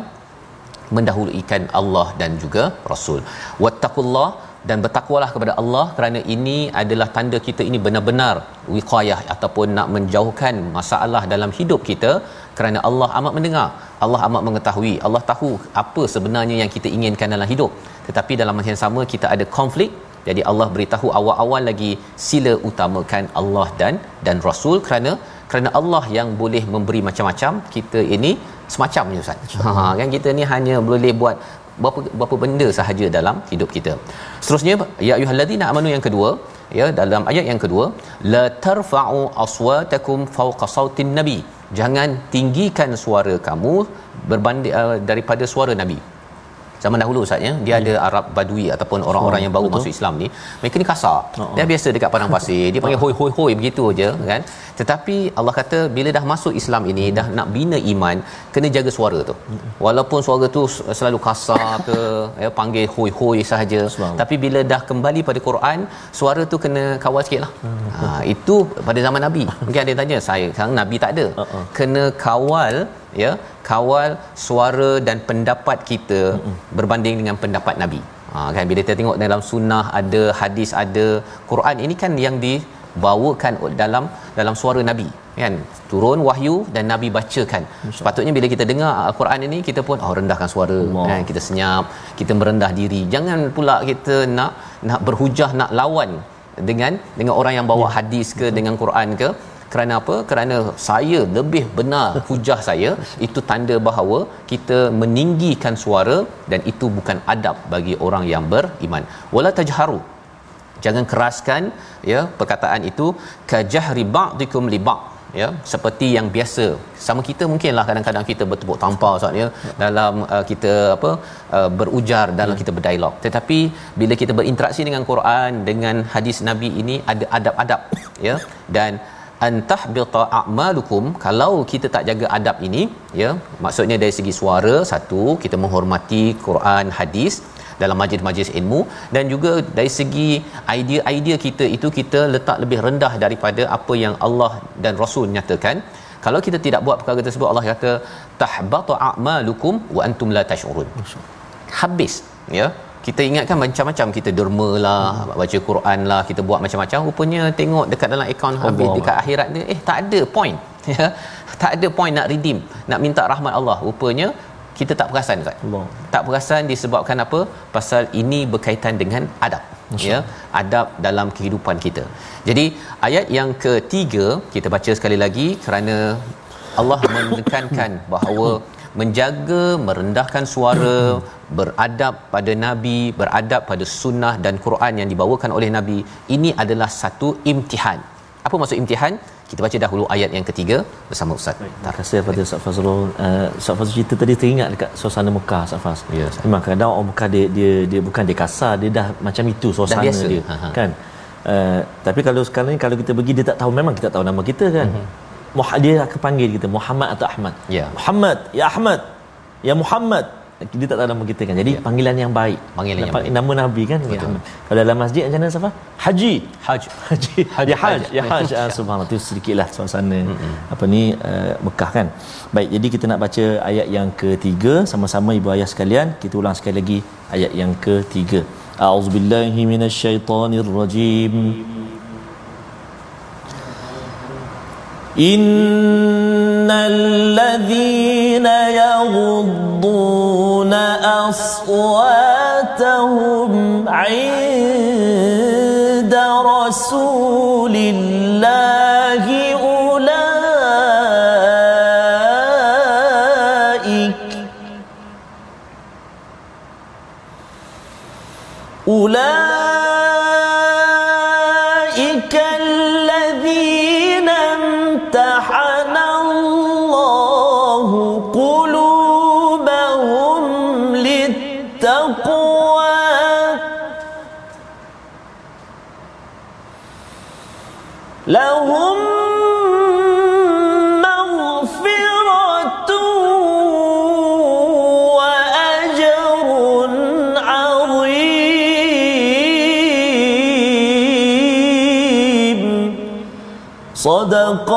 [0.96, 3.20] mendahulukan Allah dan juga Rasul.
[3.64, 4.28] Wattaqullah
[4.68, 8.34] dan bertakwalah kepada Allah kerana ini adalah tanda kita ini benar-benar
[8.74, 12.12] wiqayah ataupun nak menjauhkan masalah dalam hidup kita
[12.58, 13.68] kerana Allah amat mendengar,
[14.04, 15.50] Allah amat mengetahui, Allah tahu
[15.82, 17.72] apa sebenarnya yang kita inginkan dalam hidup.
[18.08, 19.92] Tetapi dalam masa yang sama kita ada konflik
[20.28, 21.92] jadi Allah beritahu awal-awal lagi
[22.26, 23.94] sila utamakan Allah dan
[24.26, 25.12] dan Rasul kerana
[25.50, 28.32] kerana Allah yang boleh memberi macam-macam kita ini
[28.74, 29.56] semacam je ustaz.
[29.66, 31.36] Ha kan kita ni hanya boleh buat
[31.82, 33.94] berapa berapa benda sahaja dalam hidup kita.
[34.44, 34.74] Seterusnya
[35.08, 36.30] ya ayyuhallazina amanu yang kedua
[36.80, 37.84] ya dalam ayat yang kedua
[38.34, 41.38] la tarfa'u aswatakum fawqa sautin nabi.
[41.78, 43.74] Jangan tinggikan suara kamu
[44.30, 45.98] berbanding uh, daripada suara nabi
[46.84, 47.82] zaman dahulu ustaz ya dia hmm.
[47.82, 49.76] ada Arab Badui ataupun orang-orang oh, yang baru betul.
[49.78, 50.28] masuk Islam ni
[50.60, 53.84] mereka ni kasar oh, dia biasa dekat padang pasir dia panggil hoi hoi hoi begitu
[53.92, 54.42] aja kan
[54.80, 58.16] tetapi Allah kata bila dah masuk Islam ini dah nak bina iman
[58.54, 59.70] kena jaga suara tu hmm.
[59.86, 60.62] walaupun suara tu
[61.00, 61.98] selalu kasar ke
[62.44, 63.82] ya panggil hoi hoi sahaja
[64.22, 65.78] tapi bila dah kembali pada Quran
[66.20, 67.88] suara tu kena kawal sikitlah hmm.
[67.98, 68.56] ha itu
[68.88, 71.64] pada zaman nabi mungkin ada yang tanya saya sekarang nabi tak ada uh-uh.
[71.78, 72.74] kena kawal
[73.22, 73.30] ya
[73.70, 74.10] kawal
[74.46, 76.56] suara dan pendapat kita Mm-mm.
[76.78, 78.00] berbanding dengan pendapat nabi
[78.32, 81.06] ha kan bila kita tengok dalam sunnah ada hadis ada
[81.50, 84.06] Quran ini kan yang dibawakan dalam
[84.38, 85.08] dalam suara nabi
[85.40, 85.54] kan
[85.90, 87.62] turun wahyu dan nabi bacakan
[87.98, 91.06] sepatutnya bila kita dengar al-Quran ini kita pun oh rendahkan suara Allah.
[91.10, 91.84] kan kita senyap
[92.18, 94.52] kita merendah diri jangan pula kita nak
[94.90, 96.12] nak berhujah nak lawan
[96.68, 97.92] dengan dengan orang yang bawa ya.
[97.96, 98.56] hadis ke Betul.
[98.58, 99.28] dengan Quran ke
[99.72, 100.16] kerana apa?
[100.30, 100.56] Kerana
[100.86, 102.90] saya lebih benar hujah saya
[103.26, 104.18] itu tanda bahawa
[104.50, 106.16] kita meninggikan suara
[106.52, 109.04] dan itu bukan adab bagi orang yang beriman.
[109.36, 110.00] Wala tajharu.
[110.84, 111.62] Jangan keraskan
[112.12, 113.06] ya perkataan itu
[113.50, 115.00] kajahri ba'dikum li ba'
[115.40, 115.48] ya.
[115.72, 116.66] Seperti yang biasa.
[117.06, 119.46] Sama kita mungkinlah kadang-kadang kita bertepuk tampar ustaz ya
[119.84, 121.10] dalam uh, kita apa
[121.58, 123.14] uh, berujar dalam kita berdialog.
[123.26, 123.58] Tetapi
[124.02, 127.80] bila kita berinteraksi dengan Quran dengan hadis nabi ini ada adab-adab
[128.28, 128.36] ya.
[128.78, 128.92] Dan
[129.48, 131.04] antah bita a'malukum.
[131.24, 132.82] Kalau kita tak jaga adab ini
[133.22, 133.30] ya
[133.64, 137.34] maksudnya dari segi suara satu kita menghormati Quran hadis
[137.82, 138.80] dalam majlis-majlis ilmu
[139.14, 140.28] dan juga dari segi
[140.78, 144.52] idea-idea kita itu kita letak lebih rendah daripada apa yang Allah
[144.84, 145.78] dan Rasul nyatakan.
[146.24, 147.92] Kalau kita tidak buat perkara tersebut Allah kata
[148.42, 150.88] tahbatu a'malukum wa antum la tash'urun.
[151.80, 152.14] Habis
[152.58, 152.66] ya
[153.06, 155.32] kita ingatkan macam-macam kita derma lah hmm.
[155.40, 158.96] baca Quran lah kita buat macam-macam rupanya tengok dekat dalam akaun habis Allah.
[158.98, 160.58] dekat akhirat ni eh tak ada point
[160.94, 161.06] ya
[161.62, 162.58] tak ada point nak redeem
[162.92, 164.28] nak minta rahmat Allah rupanya
[164.78, 165.56] kita tak perasan Ustaz.
[165.66, 165.84] Allah.
[166.12, 167.40] Tak perasan disebabkan apa?
[167.76, 169.64] Pasal ini berkaitan dengan adab.
[169.92, 170.08] Masya.
[170.10, 170.18] Ya,
[170.60, 172.04] adab dalam kehidupan kita.
[172.48, 172.64] Jadi
[173.08, 175.96] ayat yang ketiga kita baca sekali lagi kerana
[176.80, 178.48] Allah menekankan bahawa
[179.00, 180.96] menjaga merendahkan suara
[181.58, 185.98] beradab pada nabi beradab pada sunnah dan Quran yang dibawakan oleh nabi
[186.36, 188.00] ini adalah satu imtihan
[188.46, 189.14] apa maksud imtihan
[189.52, 190.76] kita baca dahulu ayat yang ketiga
[191.08, 191.56] bersama Ustaz.
[191.60, 193.02] Terima kasih kepada Ustaz Fazrul.
[193.24, 196.00] Uh, Ustaz Fazrul cerita tadi teringat dekat suasana Mekah Ustaz Faz.
[196.20, 199.68] Ya, Memang kadang orang Mekah dia, dia dia bukan dia kasar, dia dah macam itu
[199.78, 200.42] suasana dia.
[200.52, 200.68] Ha-ha.
[200.78, 200.90] Kan?
[201.52, 204.24] Uh, tapi kalau sekarang ni kalau kita pergi dia tak tahu memang kita tak tahu
[204.30, 204.88] nama kita kan.
[204.88, 205.06] Uh-huh.
[205.84, 207.54] Dia akan panggil kita Muhammad atau Ahmad.
[207.78, 207.86] Ya.
[207.96, 209.00] Muhammad, ya Ahmad.
[209.68, 210.24] Ya Muhammad.
[210.80, 211.80] Dia tak tahu nama kita kan jadi ya.
[211.86, 212.58] panggilan yang baik.
[212.78, 213.28] Panggilan yang baik.
[213.38, 213.98] nama nabi kan?
[214.10, 214.36] Betul.
[214.68, 215.70] kalau dalam masjid macam mana safa?
[216.04, 216.32] Haji.
[216.66, 217.34] Haji haji.
[217.56, 218.02] Haji haj.
[218.18, 218.48] Ya haj.
[218.62, 219.10] Ah, subhanallah.
[219.12, 220.54] Tu sedikitlah suasana mm-hmm.
[220.74, 222.06] apa ni uh, Mekah kan?
[222.54, 224.74] Baik jadi kita nak baca ayat yang ketiga.
[224.92, 226.14] Sama-sama ibu ayah sekalian.
[226.22, 226.98] Kita ulang sekali lagi
[227.36, 228.40] ayat yang ketiga.
[228.88, 231.34] Auzubillahi minasyaitonirrajim
[235.18, 238.46] إن الذين
[238.80, 239.92] يغضون
[241.28, 242.72] أصواتهم
[243.88, 244.22] عند
[246.46, 248.81] رسول الله
[278.32, 278.98] لهم
[281.04, 282.90] مغفرة
[285.16, 286.48] وأجر
[287.36, 288.22] عظيم.
[293.94, 294.70] صدق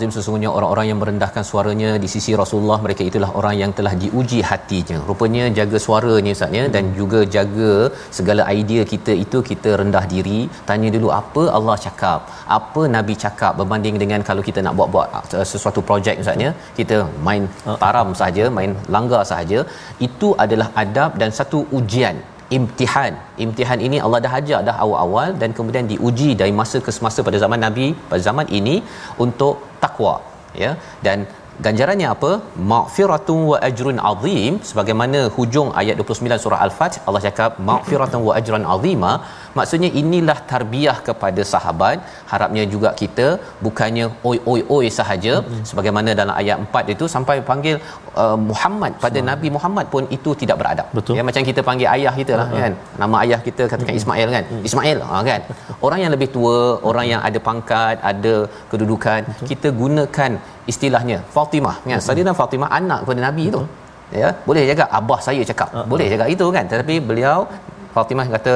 [0.00, 4.40] Astagfirullahalazim sesungguhnya orang-orang yang merendahkan suaranya di sisi Rasulullah mereka itulah orang yang telah diuji
[4.50, 4.98] hatinya.
[5.08, 7.72] Rupanya jaga suaranya Ustaz ya dan juga jaga
[8.18, 10.40] segala idea kita itu kita rendah diri,
[10.70, 12.20] tanya dulu apa Allah cakap,
[12.58, 15.08] apa Nabi cakap berbanding dengan kalau kita nak buat-buat
[15.40, 16.98] uh, sesuatu projek Ustaz ya, kita
[17.28, 17.44] main
[17.84, 19.60] taram saja, main langgar saja,
[20.08, 22.16] itu adalah adab dan satu ujian
[22.58, 23.12] imtihan.
[23.44, 27.38] Imtihan ini Allah dah ajar dah awal-awal dan kemudian diuji dari masa ke semasa pada
[27.44, 28.76] zaman Nabi pada zaman ini
[29.24, 30.14] untuk takwa
[30.62, 30.70] ya
[31.06, 31.18] dan
[31.66, 32.30] ganjarannya apa
[32.72, 38.64] maghfiratun wa ajrun azim sebagaimana hujung ayat 29 surah al-fath Allah cakap maghfiratun wa ajrun
[38.74, 39.12] azima
[39.58, 41.98] maksudnya inilah tarbiyah kepada sahabat
[42.32, 43.28] harapnya juga kita
[43.66, 45.64] bukannya oi oi oi sahaja mm-hmm.
[45.70, 47.76] sebagaimana dalam ayat 4 itu sampai panggil
[48.22, 51.18] uh, Muhammad pada Nabi Muhammad pun itu tidak beradab Betul.
[51.18, 52.62] ya macam kita panggil ayah kita lah uh-huh.
[52.62, 54.02] kan nama ayah kita katakan mm-hmm.
[54.02, 54.68] Ismail kan mm-hmm.
[54.70, 55.40] Ismail ha, kan
[55.88, 56.56] orang yang lebih tua
[56.92, 58.34] orang yang ada pangkat ada
[58.72, 59.46] kedudukan Betul.
[59.52, 60.32] kita gunakan
[60.72, 62.06] istilahnya Fatimah kan mm-hmm.
[62.06, 63.66] Sayyidina Fatimah anak kepada Nabi Betul.
[63.66, 65.86] tu ya boleh jaga abah saya cakap uh-huh.
[65.92, 67.46] boleh jaga itu kan tetapi beliau
[67.94, 68.54] Fatimah kata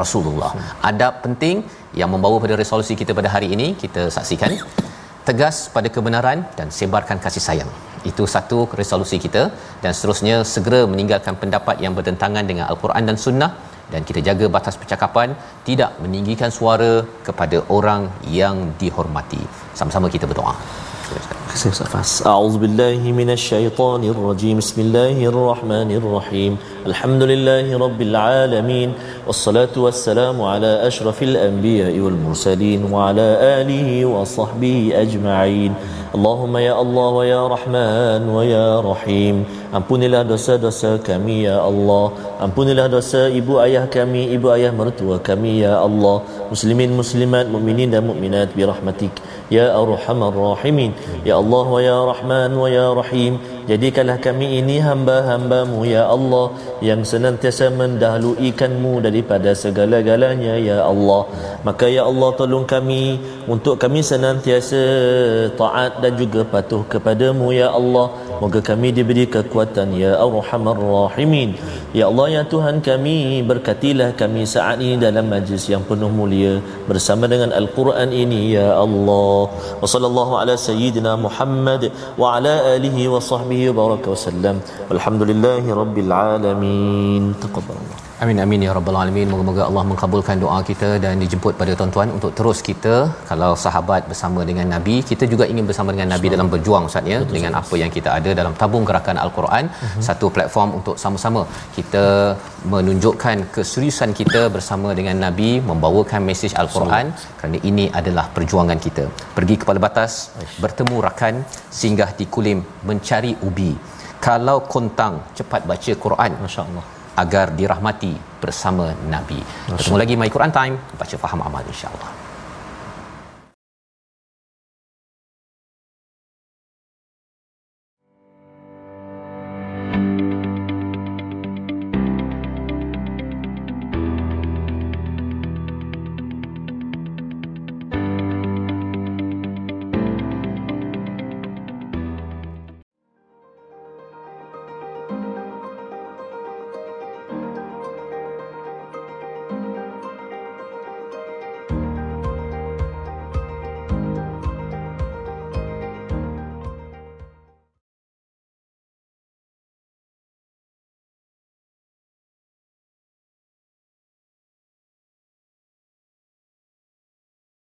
[0.00, 0.52] Rasulullah.
[0.90, 1.64] Adab penting
[2.00, 4.52] yang membawa pada resolusi kita pada hari ini kita saksikan
[5.28, 7.70] tegas pada kebenaran dan sebarkan kasih sayang.
[8.10, 9.42] Itu satu resolusi kita
[9.82, 13.50] dan seterusnya segera meninggalkan pendapat yang bertentangan dengan al-Quran dan sunnah
[13.92, 15.34] dan kita jaga batas percakapan
[15.66, 16.92] tidak meninggikan suara
[17.26, 18.02] kepada orang
[18.40, 19.42] yang dihormati.
[19.78, 20.54] Sama-sama kita berdoa.
[21.06, 22.18] Saya Ustaz Fas.
[22.26, 24.58] A'udzubillahi minasyaitonir rajim.
[24.58, 26.58] Bismillahirrahmanirrahim.
[26.82, 28.90] Alhamdulillahi rabbil alamin.
[29.22, 35.78] Wassalatu wassalamu ala asyrafil anbiya'i wal mursalin wa ala alihi wa sahbihi ajma'in.
[36.10, 39.46] Allahumma ya Allah wa ya Rahman wa ya Rahim.
[39.78, 42.18] Ampunilah dosa-dosa kami ya Allah.
[42.42, 46.26] Ampunilah dosa ibu ayah kami, ibu ayah mertua kami ya Allah.
[46.50, 49.14] Muslimin muslimat, mukminin dan mukminat bi rahmatik
[49.50, 50.92] ya arhamar rahimin.
[51.24, 53.38] Ya Allah wa ya Rahman wa ya Rahim.
[53.66, 56.54] Jadikanlah kami ini hamba-hambamu ya Allah
[56.88, 61.26] yang senantiasa mendahuluikanmu daripada segala-galanya ya Allah.
[61.66, 63.18] Maka ya Allah tolong kami
[63.50, 64.82] untuk kami senantiasa
[65.58, 68.06] taat dan juga patuh kepadamu ya Allah.
[68.38, 71.58] Moga kami diberi kekuatan ya arhamar rahimin.
[71.90, 77.26] Ya Allah ya Tuhan kami berkatilah kami saat ini dalam majlis yang penuh mulia bersama
[77.26, 79.50] dengan Al-Quran ini ya Allah.
[79.82, 84.56] Wa sallallahu ala sayyidina Muhammad wa ala alihi wa sahbihi wa baraka wa sallam.
[84.90, 87.24] Walhamdulillahi rabbil alamin.
[87.44, 87.98] Taqabbalallah.
[88.24, 89.28] Amin amin ya rabbal alamin.
[89.30, 92.94] Moga-moga Allah mengabulkan doa kita dan dijemput pada tuan-tuan untuk terus kita
[93.30, 97.18] kalau sahabat bersama dengan Nabi, kita juga ingin bersama dengan Nabi dalam berjuang Ustaz ya
[97.34, 100.02] dengan apa yang kita ada dalam tabung gerakan Al-Quran, uh-huh.
[100.08, 101.42] satu platform untuk sama-sama
[101.76, 102.06] kita
[102.74, 109.06] menunjukkan keseriusan kita bersama dengan Nabi membawakan mesej Al-Quran kerana ini adalah perjuangan kita.
[109.36, 110.32] Pergi kepala batas,
[110.64, 111.44] bertemu rakan,
[111.82, 113.72] singgah di kulim mencari ubi.
[114.26, 116.32] Kalau kontang cepat baca Quran.
[116.44, 119.40] Masya-Allah agar dirahmati bersama Nabi.
[119.72, 122.25] Bertemu lagi My Quran Time, baca faham amal insya-Allah.